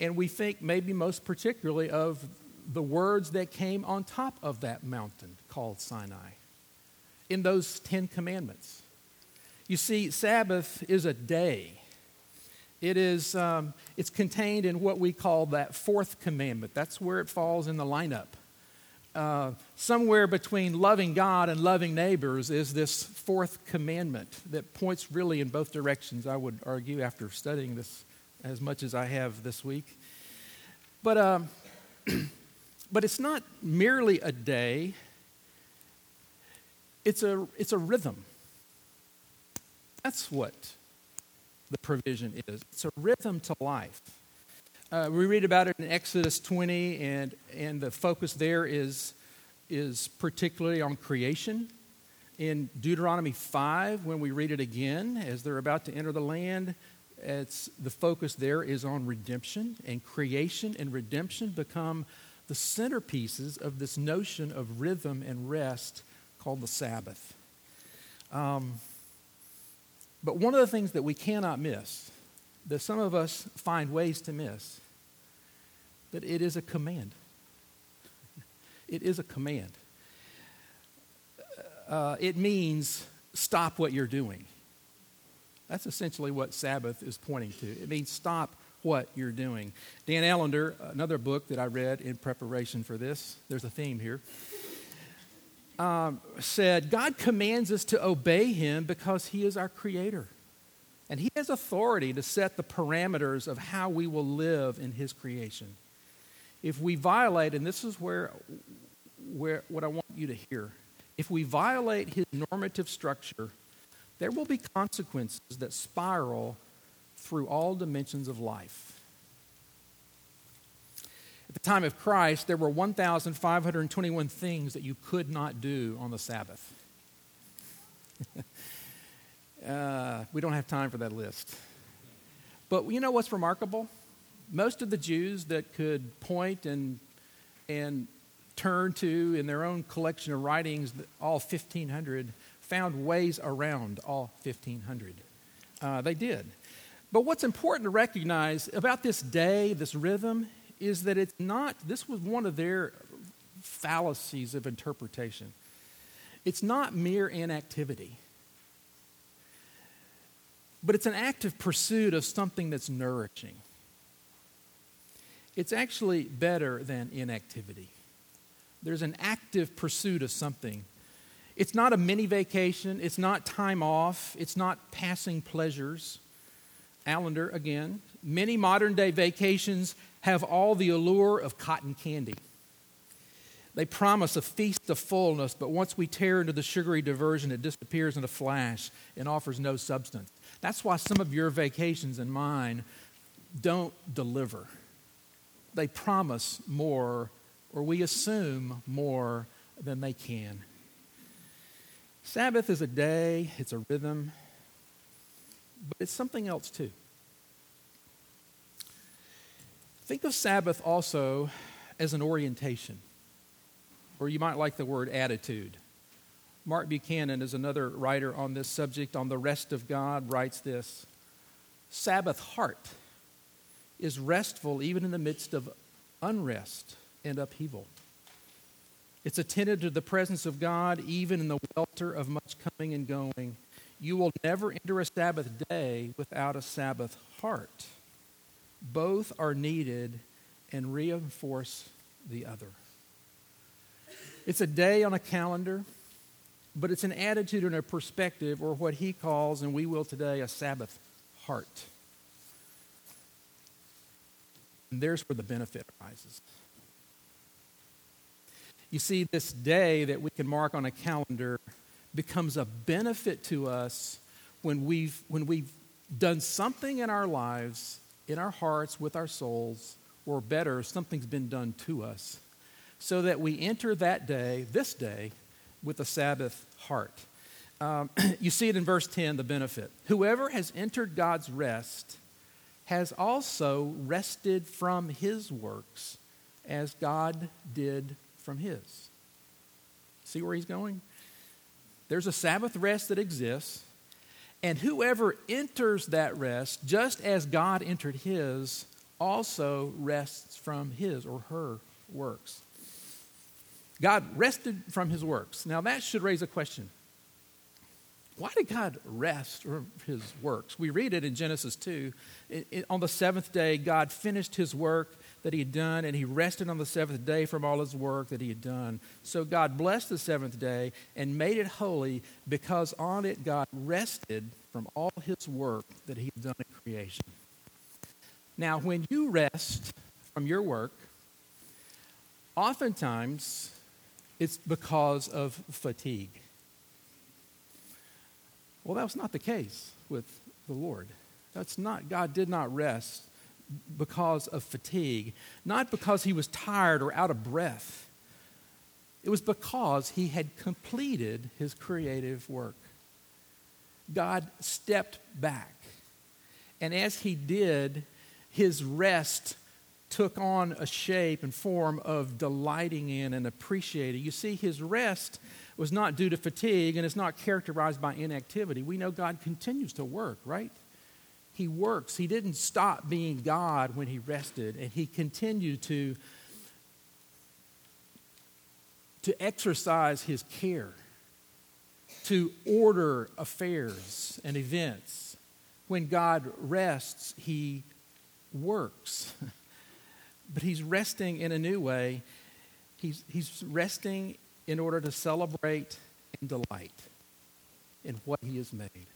and 0.00 0.16
we 0.16 0.28
think 0.28 0.62
maybe 0.62 0.92
most 0.92 1.24
particularly 1.24 1.90
of 1.90 2.24
the 2.72 2.82
words 2.82 3.32
that 3.32 3.50
came 3.50 3.84
on 3.84 4.04
top 4.04 4.38
of 4.40 4.60
that 4.60 4.84
mountain 4.84 5.36
called 5.48 5.80
Sinai 5.80 6.30
in 7.30 7.42
those 7.42 7.80
Ten 7.80 8.08
Commandments. 8.08 8.82
You 9.68 9.76
see, 9.76 10.10
Sabbath 10.10 10.84
is 10.88 11.04
a 11.04 11.14
day. 11.14 11.80
It 12.80 12.96
is, 12.96 13.34
um, 13.34 13.72
it's 13.96 14.10
contained 14.10 14.66
in 14.66 14.80
what 14.80 14.98
we 14.98 15.12
call 15.12 15.46
that 15.46 15.74
fourth 15.74 16.20
commandment. 16.20 16.74
That's 16.74 17.00
where 17.00 17.20
it 17.20 17.28
falls 17.28 17.68
in 17.68 17.76
the 17.76 17.84
lineup. 17.84 18.26
Uh, 19.14 19.52
somewhere 19.76 20.26
between 20.26 20.80
loving 20.80 21.14
God 21.14 21.48
and 21.48 21.60
loving 21.60 21.94
neighbors 21.94 22.50
is 22.50 22.72
this 22.72 23.02
fourth 23.02 23.64
commandment 23.66 24.28
that 24.50 24.72
points 24.72 25.10
really 25.12 25.40
in 25.40 25.48
both 25.48 25.72
directions, 25.72 26.26
I 26.26 26.36
would 26.36 26.58
argue, 26.64 27.02
after 27.02 27.28
studying 27.30 27.74
this 27.74 28.04
as 28.44 28.60
much 28.60 28.82
as 28.82 28.94
I 28.94 29.06
have 29.06 29.42
this 29.42 29.64
week. 29.64 29.98
But, 31.02 31.18
um, 31.18 31.48
but 32.92 33.04
it's 33.04 33.18
not 33.18 33.42
merely 33.62 34.20
a 34.20 34.32
day, 34.32 34.94
it's 37.04 37.22
a, 37.22 37.46
it's 37.58 37.72
a 37.72 37.78
rhythm. 37.78 38.24
That's 40.02 40.30
what 40.30 40.72
the 41.70 41.78
provision 41.78 42.42
is. 42.48 42.62
It's 42.72 42.84
a 42.84 42.90
rhythm 42.96 43.40
to 43.40 43.54
life. 43.60 44.00
Uh, 44.92 45.08
we 45.10 45.26
read 45.26 45.44
about 45.44 45.68
it 45.68 45.76
in 45.78 45.90
Exodus 45.90 46.40
20, 46.40 47.00
and, 47.00 47.34
and 47.56 47.80
the 47.80 47.90
focus 47.90 48.32
there 48.32 48.66
is, 48.66 49.14
is 49.68 50.08
particularly 50.08 50.82
on 50.82 50.96
creation. 50.96 51.68
In 52.38 52.68
Deuteronomy 52.80 53.32
5, 53.32 54.04
when 54.04 54.18
we 54.18 54.30
read 54.30 54.50
it 54.50 54.60
again, 54.60 55.16
as 55.16 55.42
they're 55.42 55.58
about 55.58 55.84
to 55.84 55.94
enter 55.94 56.10
the 56.10 56.20
land, 56.20 56.74
it's, 57.22 57.70
the 57.78 57.90
focus 57.90 58.34
there 58.34 58.62
is 58.62 58.84
on 58.84 59.06
redemption, 59.06 59.76
and 59.86 60.04
creation 60.04 60.74
and 60.78 60.92
redemption 60.92 61.50
become 61.50 62.06
the 62.48 62.54
centerpieces 62.54 63.60
of 63.60 63.78
this 63.78 63.96
notion 63.96 64.50
of 64.50 64.80
rhythm 64.80 65.22
and 65.24 65.48
rest 65.48 66.02
called 66.40 66.60
the 66.60 66.66
Sabbath. 66.66 67.34
Um, 68.32 68.74
but 70.24 70.36
one 70.36 70.54
of 70.54 70.60
the 70.60 70.66
things 70.66 70.92
that 70.92 71.02
we 71.02 71.14
cannot 71.14 71.58
miss 71.58 72.10
that 72.66 72.80
some 72.80 72.98
of 72.98 73.14
us 73.14 73.48
find 73.56 73.92
ways 73.92 74.20
to 74.22 74.32
miss, 74.32 74.80
that 76.12 76.24
it 76.24 76.42
is 76.42 76.56
a 76.56 76.62
command. 76.62 77.14
It 78.88 79.02
is 79.02 79.18
a 79.18 79.22
command. 79.22 79.72
Uh, 81.88 82.16
it 82.20 82.36
means 82.36 83.06
stop 83.34 83.78
what 83.78 83.92
you're 83.92 84.06
doing. 84.06 84.44
That's 85.68 85.86
essentially 85.86 86.30
what 86.30 86.52
Sabbath 86.52 87.02
is 87.02 87.16
pointing 87.16 87.52
to. 87.60 87.66
It 87.66 87.88
means 87.88 88.10
stop 88.10 88.54
what 88.82 89.08
you're 89.14 89.32
doing. 89.32 89.72
Dan 90.06 90.24
Allender, 90.24 90.74
another 90.80 91.18
book 91.18 91.48
that 91.48 91.58
I 91.58 91.66
read 91.66 92.00
in 92.00 92.16
preparation 92.16 92.82
for 92.82 92.96
this, 92.96 93.36
there's 93.48 93.64
a 93.64 93.70
theme 93.70 93.98
here, 93.98 94.20
um, 95.80 96.20
said 96.38 96.90
God 96.90 97.16
commands 97.16 97.72
us 97.72 97.86
to 97.86 98.04
obey 98.04 98.52
Him 98.52 98.84
because 98.84 99.28
He 99.28 99.46
is 99.46 99.56
our 99.56 99.68
creator. 99.68 100.28
And 101.08 101.18
He 101.18 101.30
has 101.34 101.48
authority 101.48 102.12
to 102.12 102.22
set 102.22 102.56
the 102.58 102.62
parameters 102.62 103.48
of 103.48 103.56
how 103.56 103.88
we 103.88 104.06
will 104.06 104.26
live 104.26 104.78
in 104.78 104.92
His 104.92 105.14
creation. 105.14 105.76
If 106.62 106.80
we 106.80 106.96
violate, 106.96 107.54
and 107.54 107.66
this 107.66 107.82
is 107.82 107.98
where, 107.98 108.30
where 109.32 109.64
what 109.68 109.82
I 109.82 109.86
want 109.86 110.04
you 110.14 110.26
to 110.26 110.36
hear, 110.50 110.72
if 111.16 111.30
we 111.30 111.44
violate 111.44 112.12
His 112.12 112.26
normative 112.52 112.88
structure, 112.88 113.48
there 114.18 114.30
will 114.30 114.44
be 114.44 114.60
consequences 114.74 115.40
that 115.58 115.72
spiral 115.72 116.58
through 117.16 117.46
all 117.46 117.74
dimensions 117.74 118.28
of 118.28 118.38
life. 118.38 118.99
At 121.50 121.54
the 121.54 121.68
time 121.68 121.82
of 121.82 121.98
Christ, 121.98 122.46
there 122.46 122.56
were 122.56 122.68
1,521 122.70 124.28
things 124.28 124.74
that 124.74 124.84
you 124.84 124.94
could 125.04 125.28
not 125.28 125.60
do 125.60 125.98
on 126.00 126.12
the 126.12 126.18
Sabbath. 126.18 126.72
Uh, 129.68 130.24
we 130.32 130.40
don't 130.40 130.54
have 130.54 130.66
time 130.66 130.88
for 130.88 130.96
that 130.96 131.12
list. 131.12 131.54
But 132.70 132.88
you 132.88 132.98
know 132.98 133.10
what's 133.10 133.30
remarkable? 133.30 133.88
Most 134.50 134.80
of 134.80 134.88
the 134.88 134.96
Jews 134.96 135.44
that 135.44 135.74
could 135.74 136.18
point 136.20 136.64
and, 136.64 136.98
and 137.68 138.08
turn 138.56 138.94
to 138.94 139.34
in 139.34 139.46
their 139.46 139.64
own 139.64 139.82
collection 139.82 140.32
of 140.32 140.42
writings, 140.42 140.94
all 141.20 141.40
1,500, 141.40 142.32
found 142.62 143.04
ways 143.04 143.38
around 143.42 144.00
all 144.06 144.30
1,500. 144.44 145.16
Uh, 145.82 146.00
they 146.00 146.14
did. 146.14 146.46
But 147.12 147.26
what's 147.26 147.44
important 147.44 147.84
to 147.84 147.90
recognize 147.90 148.70
about 148.72 149.02
this 149.02 149.20
day, 149.20 149.74
this 149.74 149.94
rhythm, 149.94 150.48
is 150.80 151.04
that 151.04 151.18
it's 151.18 151.34
not, 151.38 151.76
this 151.86 152.08
was 152.08 152.20
one 152.20 152.46
of 152.46 152.56
their 152.56 152.92
fallacies 153.62 154.54
of 154.54 154.66
interpretation. 154.66 155.52
It's 156.44 156.62
not 156.62 156.94
mere 156.94 157.28
inactivity 157.28 158.16
but 160.82 160.94
it's 160.94 161.06
an 161.06 161.14
active 161.14 161.58
pursuit 161.58 162.14
of 162.14 162.24
something 162.24 162.70
that's 162.70 162.88
nourishing. 162.88 163.56
It's 165.56 165.72
actually 165.72 166.22
better 166.24 166.82
than 166.82 167.10
inactivity. 167.12 167.88
There's 168.82 169.02
an 169.02 169.16
active 169.20 169.76
pursuit 169.76 170.22
of 170.22 170.30
something. 170.30 170.84
It's 171.56 171.74
not 171.74 171.92
a 171.92 171.98
mini 171.98 172.24
vacation, 172.24 173.00
it's 173.02 173.18
not 173.18 173.44
time 173.44 173.82
off, 173.82 174.34
it's 174.38 174.56
not 174.56 174.90
passing 174.90 175.42
pleasures. 175.42 176.18
Allender, 177.06 177.50
again, 177.50 178.00
many 178.22 178.56
modern 178.56 178.94
day 178.94 179.10
vacations 179.10 179.94
have 180.22 180.42
all 180.42 180.74
the 180.74 180.90
allure 180.90 181.38
of 181.38 181.58
cotton 181.58 181.94
candy. 181.94 182.34
They 183.74 183.84
promise 183.84 184.36
a 184.36 184.42
feast 184.42 184.90
of 184.90 184.98
fullness, 184.98 185.54
but 185.54 185.70
once 185.70 185.96
we 185.96 186.06
tear 186.06 186.40
into 186.40 186.52
the 186.52 186.62
sugary 186.62 187.02
diversion, 187.02 187.52
it 187.52 187.62
disappears 187.62 188.16
in 188.16 188.24
a 188.24 188.28
flash 188.28 188.90
and 189.16 189.28
offers 189.28 189.60
no 189.60 189.76
substance. 189.76 190.30
That's 190.60 190.84
why 190.84 190.96
some 190.96 191.20
of 191.20 191.32
your 191.32 191.50
vacations 191.50 192.18
and 192.18 192.32
mine 192.32 192.84
don't 193.60 193.94
deliver. 194.12 194.66
They 195.74 195.86
promise 195.86 196.60
more, 196.66 197.30
or 197.72 197.82
we 197.82 198.02
assume 198.02 198.82
more 198.86 199.46
than 199.82 200.00
they 200.00 200.12
can. 200.12 200.64
Sabbath 202.24 202.68
is 202.70 202.82
a 202.82 202.86
day, 202.86 203.52
it's 203.56 203.72
a 203.72 203.82
rhythm, 203.88 204.32
but 205.88 205.96
it's 206.00 206.12
something 206.12 206.48
else 206.48 206.70
too. 206.70 206.90
Think 210.10 210.24
of 210.24 210.34
Sabbath 210.34 210.82
also 210.84 211.50
as 212.00 212.14
an 212.14 212.20
orientation, 212.20 212.98
or 214.18 214.28
you 214.28 214.40
might 214.40 214.58
like 214.58 214.76
the 214.76 214.84
word 214.84 215.08
attitude. 215.08 215.76
Mark 216.66 216.88
Buchanan 216.88 217.40
is 217.42 217.54
another 217.54 217.88
writer 217.88 218.34
on 218.34 218.52
this 218.52 218.66
subject, 218.66 219.14
on 219.14 219.28
the 219.28 219.38
rest 219.38 219.72
of 219.72 219.86
God, 219.86 220.32
writes 220.32 220.58
this 220.58 221.06
Sabbath 221.90 222.40
heart 222.40 222.88
is 224.00 224.18
restful 224.18 224.82
even 224.82 225.04
in 225.04 225.12
the 225.12 225.18
midst 225.18 225.54
of 225.54 225.70
unrest 226.20 226.96
and 227.24 227.38
upheaval. 227.38 227.86
It's 229.24 229.38
attentive 229.38 229.80
to 229.82 229.90
the 229.90 230.02
presence 230.02 230.44
of 230.44 230.58
God 230.58 231.04
even 231.06 231.38
in 231.38 231.46
the 231.46 231.58
welter 231.76 232.12
of 232.12 232.28
much 232.28 232.56
coming 232.76 232.94
and 232.94 233.06
going. 233.06 233.56
You 234.00 234.16
will 234.16 234.32
never 234.42 234.72
enter 234.72 234.98
a 234.98 235.04
Sabbath 235.04 235.48
day 235.68 236.10
without 236.16 236.56
a 236.56 236.62
Sabbath 236.62 237.16
heart. 237.40 237.86
Both 238.82 239.32
are 239.38 239.54
needed 239.54 240.18
and 240.72 240.94
reinforce 240.94 241.88
the 242.28 242.46
other. 242.46 242.68
It's 244.46 244.60
a 244.60 244.66
day 244.66 245.04
on 245.04 245.12
a 245.12 245.18
calendar, 245.18 245.84
but 246.74 246.90
it's 246.90 247.04
an 247.04 247.12
attitude 247.12 247.64
and 247.64 247.74
a 247.74 247.82
perspective, 247.82 248.62
or 248.62 248.74
what 248.74 248.94
he 248.94 249.12
calls, 249.12 249.62
and 249.62 249.74
we 249.74 249.86
will 249.86 250.04
today, 250.04 250.40
a 250.40 250.48
Sabbath 250.48 250.98
heart. 251.42 251.84
And 254.90 255.00
there's 255.00 255.28
where 255.28 255.36
the 255.36 255.42
benefit 255.42 255.86
arises. 256.00 256.40
You 258.90 258.98
see, 258.98 259.24
this 259.30 259.52
day 259.52 260.04
that 260.06 260.20
we 260.20 260.30
can 260.30 260.48
mark 260.48 260.74
on 260.74 260.84
a 260.84 260.90
calendar 260.90 261.60
becomes 262.12 262.56
a 262.56 262.64
benefit 262.64 263.44
to 263.44 263.68
us 263.68 264.18
when 264.62 264.84
we've, 264.84 265.22
when 265.28 265.46
we've 265.46 265.70
done 266.18 266.40
something 266.40 266.98
in 266.98 267.08
our 267.08 267.26
lives, 267.26 267.99
in 268.30 268.38
our 268.38 268.50
hearts, 268.50 269.00
with 269.00 269.16
our 269.16 269.26
souls, 269.26 269.96
or 270.26 270.40
better, 270.40 270.82
something's 270.82 271.26
been 271.26 271.48
done 271.48 271.74
to 271.86 272.02
us, 272.02 272.38
so 272.98 273.22
that 273.22 273.40
we 273.40 273.58
enter 273.60 273.94
that 273.94 274.26
day, 274.26 274.66
this 274.72 274.94
day, 274.94 275.32
with 275.82 275.98
a 276.00 276.04
Sabbath 276.04 276.66
heart. 276.78 277.24
Um, 277.80 278.10
you 278.40 278.50
see 278.50 278.68
it 278.68 278.76
in 278.76 278.84
verse 278.84 279.06
10, 279.06 279.36
the 279.36 279.44
benefit. 279.44 279.90
Whoever 280.04 280.50
has 280.50 280.72
entered 280.76 281.16
God's 281.16 281.50
rest 281.50 282.18
has 282.84 283.12
also 283.12 283.94
rested 283.98 284.66
from 284.66 285.08
his 285.08 285.50
works 285.50 286.18
as 286.66 286.94
God 286.94 287.48
did 287.72 288.16
from 288.38 288.58
his. 288.58 289.10
See 290.24 290.42
where 290.42 290.54
he's 290.54 290.64
going? 290.64 291.00
There's 292.08 292.26
a 292.26 292.32
Sabbath 292.32 292.76
rest 292.76 293.08
that 293.08 293.18
exists, 293.18 293.84
and 294.62 294.78
whoever 294.78 295.36
enters 295.48 296.06
that 296.06 296.36
rest, 296.36 296.84
just 296.84 297.22
as 297.22 297.46
God 297.46 297.82
entered 297.82 298.16
his, 298.16 298.86
also 299.18 299.92
rests 299.98 300.56
from 300.56 300.90
his 300.90 301.24
or 301.24 301.40
her 301.50 301.78
works. 302.12 302.62
God 304.00 304.24
rested 304.36 304.82
from 304.90 305.10
his 305.10 305.24
works. 305.24 305.66
Now, 305.66 305.80
that 305.82 306.02
should 306.02 306.22
raise 306.22 306.42
a 306.42 306.46
question. 306.46 306.90
Why 308.36 308.50
did 308.56 308.68
God 308.68 308.98
rest 309.04 309.64
from 309.64 309.92
his 310.06 310.22
works? 310.40 310.78
We 310.78 310.88
read 310.88 311.12
it 311.12 311.24
in 311.24 311.34
Genesis 311.34 311.76
2. 311.76 312.12
It, 312.48 312.66
it, 312.70 312.84
on 312.88 313.00
the 313.00 313.08
seventh 313.08 313.52
day, 313.52 313.76
God 313.76 314.10
finished 314.10 314.54
his 314.54 314.74
work 314.74 315.18
that 315.42 315.52
he 315.52 315.58
had 315.58 315.72
done, 315.72 316.04
and 316.04 316.14
he 316.14 316.24
rested 316.24 316.68
on 316.68 316.78
the 316.78 316.86
seventh 316.86 317.24
day 317.24 317.46
from 317.46 317.64
all 317.64 317.80
his 317.80 317.94
work 317.94 318.28
that 318.28 318.40
he 318.40 318.48
had 318.48 318.60
done. 318.60 319.00
So 319.22 319.44
God 319.44 319.76
blessed 319.78 320.08
the 320.10 320.18
seventh 320.18 320.58
day 320.58 320.92
and 321.16 321.36
made 321.36 321.56
it 321.56 321.66
holy 321.66 322.22
because 322.48 322.92
on 322.98 323.24
it 323.24 323.44
God 323.44 323.66
rested 323.72 324.50
from 324.72 324.86
all 324.94 325.12
his 325.22 325.48
work 325.48 325.86
that 326.06 326.18
he 326.18 326.30
had 326.34 326.44
done 326.44 326.54
in 326.58 326.64
creation. 326.82 327.24
Now, 328.56 328.78
when 328.78 329.06
you 329.08 329.30
rest 329.30 329.92
from 330.34 330.46
your 330.46 330.62
work, 330.62 330.92
oftentimes 332.56 333.74
it's 334.38 334.58
because 334.58 335.28
of 335.28 335.62
fatigue. 335.70 336.40
Well, 338.84 338.96
that 338.96 339.04
was 339.04 339.16
not 339.16 339.32
the 339.32 339.38
case 339.38 339.92
with 340.08 340.40
the 340.66 340.74
Lord. 340.74 341.08
That's 341.54 341.78
not, 341.78 342.08
God 342.08 342.32
did 342.32 342.48
not 342.48 342.74
rest 342.74 343.22
because 343.96 344.46
of 344.48 344.64
fatigue, 344.64 345.34
not 345.64 345.90
because 345.90 346.24
he 346.24 346.32
was 346.32 346.46
tired 346.48 347.02
or 347.02 347.14
out 347.14 347.30
of 347.30 347.44
breath. 347.44 348.08
It 349.22 349.30
was 349.30 349.40
because 349.40 350.10
he 350.10 350.28
had 350.28 350.56
completed 350.56 351.50
his 351.58 351.74
creative 351.74 352.48
work. 352.48 352.76
God 354.12 354.46
stepped 354.60 355.18
back. 355.38 355.74
And 356.80 356.94
as 356.94 357.20
he 357.20 357.34
did, 357.34 358.04
his 358.48 358.82
rest 358.82 359.56
took 360.08 360.38
on 360.38 360.72
a 360.78 360.86
shape 360.86 361.42
and 361.42 361.54
form 361.54 362.00
of 362.04 362.36
delighting 362.36 363.08
in 363.10 363.32
and 363.32 363.46
appreciating. 363.46 364.22
You 364.22 364.32
see, 364.32 364.56
his 364.56 364.82
rest 364.82 365.38
was 365.76 365.92
not 365.92 366.16
due 366.16 366.28
to 366.28 366.36
fatigue 366.36 366.96
and 366.96 367.06
is 367.06 367.14
not 367.14 367.36
characterized 367.36 368.00
by 368.00 368.14
inactivity. 368.14 368.82
We 368.82 368.96
know 368.96 369.10
God 369.10 369.38
continues 369.42 369.92
to 369.94 370.04
work, 370.04 370.38
right? 370.44 370.72
He 371.52 371.68
works. 371.68 372.16
He 372.16 372.26
didn't 372.26 372.54
stop 372.54 373.08
being 373.08 373.42
God 373.42 373.96
when 373.96 374.06
he 374.06 374.18
rested, 374.18 374.76
and 374.76 374.90
he 374.90 375.06
continued 375.06 375.82
to, 375.82 376.16
to 379.22 379.42
exercise 379.42 380.22
his 380.22 380.42
care, 380.44 380.94
to 382.24 382.52
order 382.66 383.28
affairs 383.36 384.40
and 384.44 384.56
events. 384.56 385.36
When 385.88 386.06
God 386.06 386.50
rests, 386.58 387.34
he 387.36 387.82
works. 388.52 389.34
but 390.54 390.62
he's 390.62 390.82
resting 390.82 391.38
in 391.38 391.52
a 391.52 391.58
new 391.58 391.80
way. 391.80 392.22
He's, 392.96 393.24
he's 393.28 393.62
resting 393.66 394.36
in 394.66 394.78
order 394.78 395.00
to 395.00 395.10
celebrate 395.10 395.98
and 396.40 396.48
delight 396.48 397.08
in 398.04 398.20
what 398.24 398.40
he 398.44 398.56
has 398.56 398.72
made. 398.72 399.06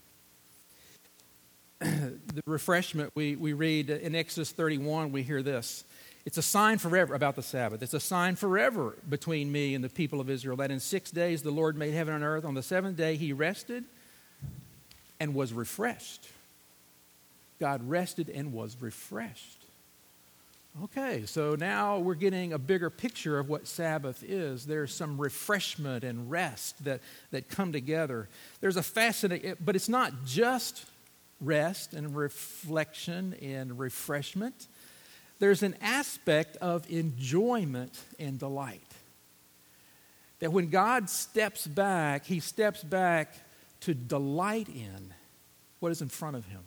The 1.79 2.41
refreshment 2.45 3.11
we, 3.15 3.35
we 3.35 3.53
read 3.53 3.89
in 3.89 4.15
Exodus 4.15 4.51
31, 4.51 5.11
we 5.11 5.23
hear 5.23 5.43
this. 5.43 5.83
It's 6.25 6.37
a 6.37 6.41
sign 6.41 6.77
forever 6.77 7.13
about 7.13 7.35
the 7.35 7.43
Sabbath. 7.43 7.83
It's 7.83 7.93
a 7.93 7.99
sign 7.99 8.35
forever 8.35 8.95
between 9.07 9.51
me 9.51 9.75
and 9.75 9.83
the 9.83 9.89
people 9.89 10.19
of 10.19 10.29
Israel 10.29 10.57
that 10.57 10.71
in 10.71 10.79
six 10.79 11.11
days 11.11 11.43
the 11.43 11.51
Lord 11.51 11.77
made 11.77 11.93
heaven 11.93 12.15
and 12.15 12.23
earth. 12.23 12.45
On 12.45 12.53
the 12.53 12.63
seventh 12.63 12.97
day 12.97 13.15
he 13.15 13.33
rested 13.33 13.83
and 15.19 15.35
was 15.35 15.53
refreshed. 15.53 16.27
God 17.59 17.87
rested 17.87 18.29
and 18.29 18.53
was 18.53 18.77
refreshed. 18.79 19.65
Okay, 20.83 21.23
so 21.25 21.55
now 21.55 21.99
we're 21.99 22.15
getting 22.15 22.51
a 22.51 22.57
bigger 22.57 22.89
picture 22.89 23.39
of 23.39 23.47
what 23.47 23.65
Sabbath 23.65 24.23
is. 24.23 24.65
There's 24.65 24.93
some 24.93 25.19
refreshment 25.21 26.03
and 26.03 26.29
rest 26.29 26.83
that, 26.83 26.99
that 27.31 27.47
come 27.47 27.71
together. 27.71 28.27
There's 28.59 28.75
a 28.75 28.83
fascinating, 28.83 29.55
but 29.63 29.77
it's 29.77 29.87
not 29.87 30.25
just 30.25 30.85
rest 31.45 31.93
and 31.93 32.15
reflection 32.15 33.35
and 33.41 33.77
refreshment. 33.77 34.67
There's 35.39 35.63
an 35.63 35.75
aspect 35.81 36.57
of 36.57 36.89
enjoyment 36.89 37.99
and 38.19 38.39
delight. 38.39 38.81
That 40.39 40.51
when 40.51 40.69
God 40.69 41.09
steps 41.09 41.67
back, 41.67 42.25
he 42.25 42.39
steps 42.39 42.83
back 42.83 43.33
to 43.81 43.93
delight 43.93 44.69
in 44.69 45.13
what 45.79 45.91
is 45.91 46.01
in 46.01 46.09
front 46.09 46.35
of 46.35 46.45
him. 46.45 46.61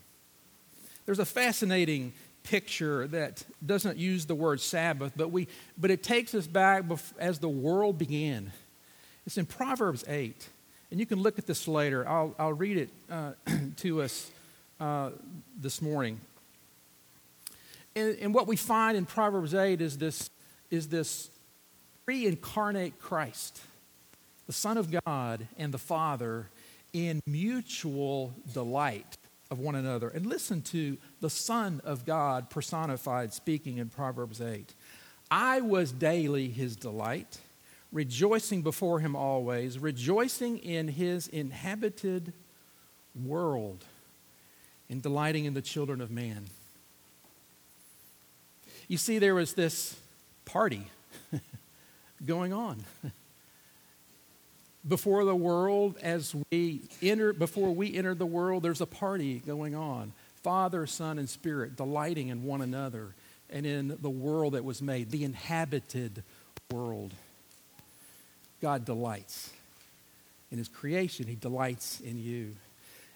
There's 1.06 1.18
a 1.18 1.24
fascinating 1.24 2.12
picture 2.42 3.06
that 3.08 3.44
doesn't 3.64 3.98
use 3.98 4.26
the 4.26 4.34
word 4.34 4.60
Sabbath, 4.60 5.12
but, 5.16 5.30
we, 5.30 5.48
but 5.76 5.90
it 5.90 6.02
takes 6.02 6.34
us 6.34 6.46
back 6.46 6.84
as 7.18 7.38
the 7.38 7.48
world 7.48 7.98
began. 7.98 8.52
It's 9.26 9.38
in 9.38 9.46
Proverbs 9.46 10.04
8. 10.08 10.48
And 10.90 10.98
you 10.98 11.06
can 11.06 11.20
look 11.20 11.38
at 11.38 11.46
this 11.46 11.68
later. 11.68 12.08
I'll, 12.08 12.34
I'll 12.38 12.52
read 12.52 12.78
it 12.78 12.88
uh, 13.10 13.32
to 13.78 14.02
us 14.02 14.30
uh, 14.80 15.10
this 15.58 15.82
morning. 15.82 16.20
And, 17.96 18.16
and, 18.20 18.34
what 18.34 18.46
we 18.46 18.56
find 18.56 18.96
in 18.96 19.06
Proverbs 19.06 19.54
8 19.54 19.80
is 19.80 19.98
this, 19.98 20.30
is 20.70 20.88
this 20.88 21.30
pre 22.04 22.26
incarnate 22.26 22.98
Christ, 22.98 23.60
the 24.46 24.52
Son 24.52 24.78
of 24.78 24.90
God 25.04 25.48
and 25.56 25.74
the 25.74 25.78
Father, 25.78 26.48
in 26.92 27.20
mutual 27.26 28.34
delight 28.52 29.16
of 29.50 29.58
one 29.58 29.74
another. 29.74 30.08
And 30.08 30.26
listen 30.26 30.62
to 30.62 30.96
the 31.20 31.30
Son 31.30 31.80
of 31.84 32.04
God 32.04 32.50
personified 32.50 33.32
speaking 33.32 33.78
in 33.78 33.88
Proverbs 33.88 34.40
8. 34.40 34.74
I 35.30 35.60
was 35.60 35.92
daily 35.92 36.48
his 36.48 36.76
delight, 36.76 37.38
rejoicing 37.92 38.62
before 38.62 39.00
him 39.00 39.14
always, 39.14 39.78
rejoicing 39.78 40.58
in 40.58 40.88
his 40.88 41.28
inhabited 41.28 42.32
world, 43.14 43.84
and 44.90 45.02
delighting 45.02 45.44
in 45.44 45.54
the 45.54 45.62
children 45.62 46.00
of 46.00 46.10
man. 46.10 46.46
You 48.88 48.96
see, 48.96 49.18
there 49.18 49.34
was 49.34 49.52
this 49.54 49.96
party 50.44 50.86
going 52.26 52.52
on. 52.52 52.84
before 54.86 55.24
the 55.24 55.34
world, 55.34 55.96
as 56.02 56.34
we 56.50 56.82
enter, 57.02 57.32
before 57.32 57.74
we 57.74 57.94
enter 57.94 58.14
the 58.14 58.26
world, 58.26 58.62
there's 58.62 58.80
a 58.80 58.86
party 58.86 59.42
going 59.46 59.74
on. 59.74 60.12
Father, 60.42 60.86
Son, 60.86 61.18
and 61.18 61.28
Spirit 61.28 61.76
delighting 61.76 62.28
in 62.28 62.44
one 62.44 62.62
another 62.62 63.14
and 63.50 63.66
in 63.66 63.98
the 64.00 64.10
world 64.10 64.54
that 64.54 64.64
was 64.64 64.80
made, 64.80 65.10
the 65.10 65.24
inhabited 65.24 66.22
world. 66.70 67.12
God 68.60 68.84
delights 68.84 69.50
in 70.50 70.58
his 70.58 70.68
creation, 70.68 71.26
he 71.26 71.34
delights 71.34 72.00
in 72.00 72.18
you. 72.18 72.56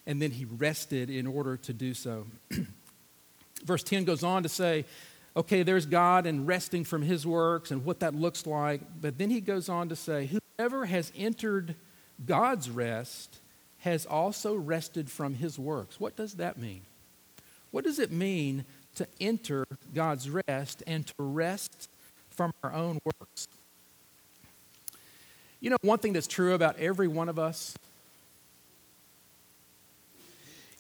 And 0.07 0.21
then 0.21 0.31
he 0.33 0.45
rested 0.45 1.11
in 1.11 1.27
order 1.27 1.57
to 1.59 1.73
do 1.73 1.95
so. 1.95 2.27
Verse 3.65 3.83
10 3.83 4.05
goes 4.05 4.25
on 4.25 4.43
to 4.43 4.49
say, 4.49 4.85
okay, 5.37 5.63
there's 5.63 5.87
God 5.87 6.27
and 6.27 6.47
resting 6.47 6.85
from 6.85 7.03
his 7.03 7.27
works 7.27 7.71
and 7.71 7.85
what 7.85 8.01
that 8.01 8.15
looks 8.15 8.47
like. 8.47 8.81
But 9.01 9.19
then 9.19 9.31
he 9.31 9.41
goes 9.41 9.69
on 9.69 9.89
to 9.89 9.97
say, 9.97 10.29
whoever 10.59 10.87
has 10.87 11.13
entered 11.17 11.75
God's 12.27 12.71
rest 12.71 13.41
has 13.81 14.07
also 14.07 14.55
rested 14.55 15.11
from 15.11 15.35
his 15.35 15.59
works. 15.59 15.99
What 15.99 16.17
does 16.17 16.35
that 16.35 16.59
mean? 16.59 16.83
What 17.71 17.85
does 17.85 17.99
it 17.99 18.13
mean 18.13 18.65
to 18.97 19.07
enter 19.21 19.65
God's 19.95 20.29
rest 20.31 20.83
and 20.87 21.07
to 21.07 21.15
rest 21.19 21.89
from 22.31 22.53
our 22.63 22.73
own 22.73 23.01
works? 23.05 23.49
You 25.61 25.71
know, 25.71 25.79
one 25.83 25.99
thing 25.99 26.13
that's 26.13 26.27
true 26.27 26.55
about 26.55 26.79
every 26.79 27.09
one 27.09 27.29
of 27.29 27.39
us, 27.39 27.77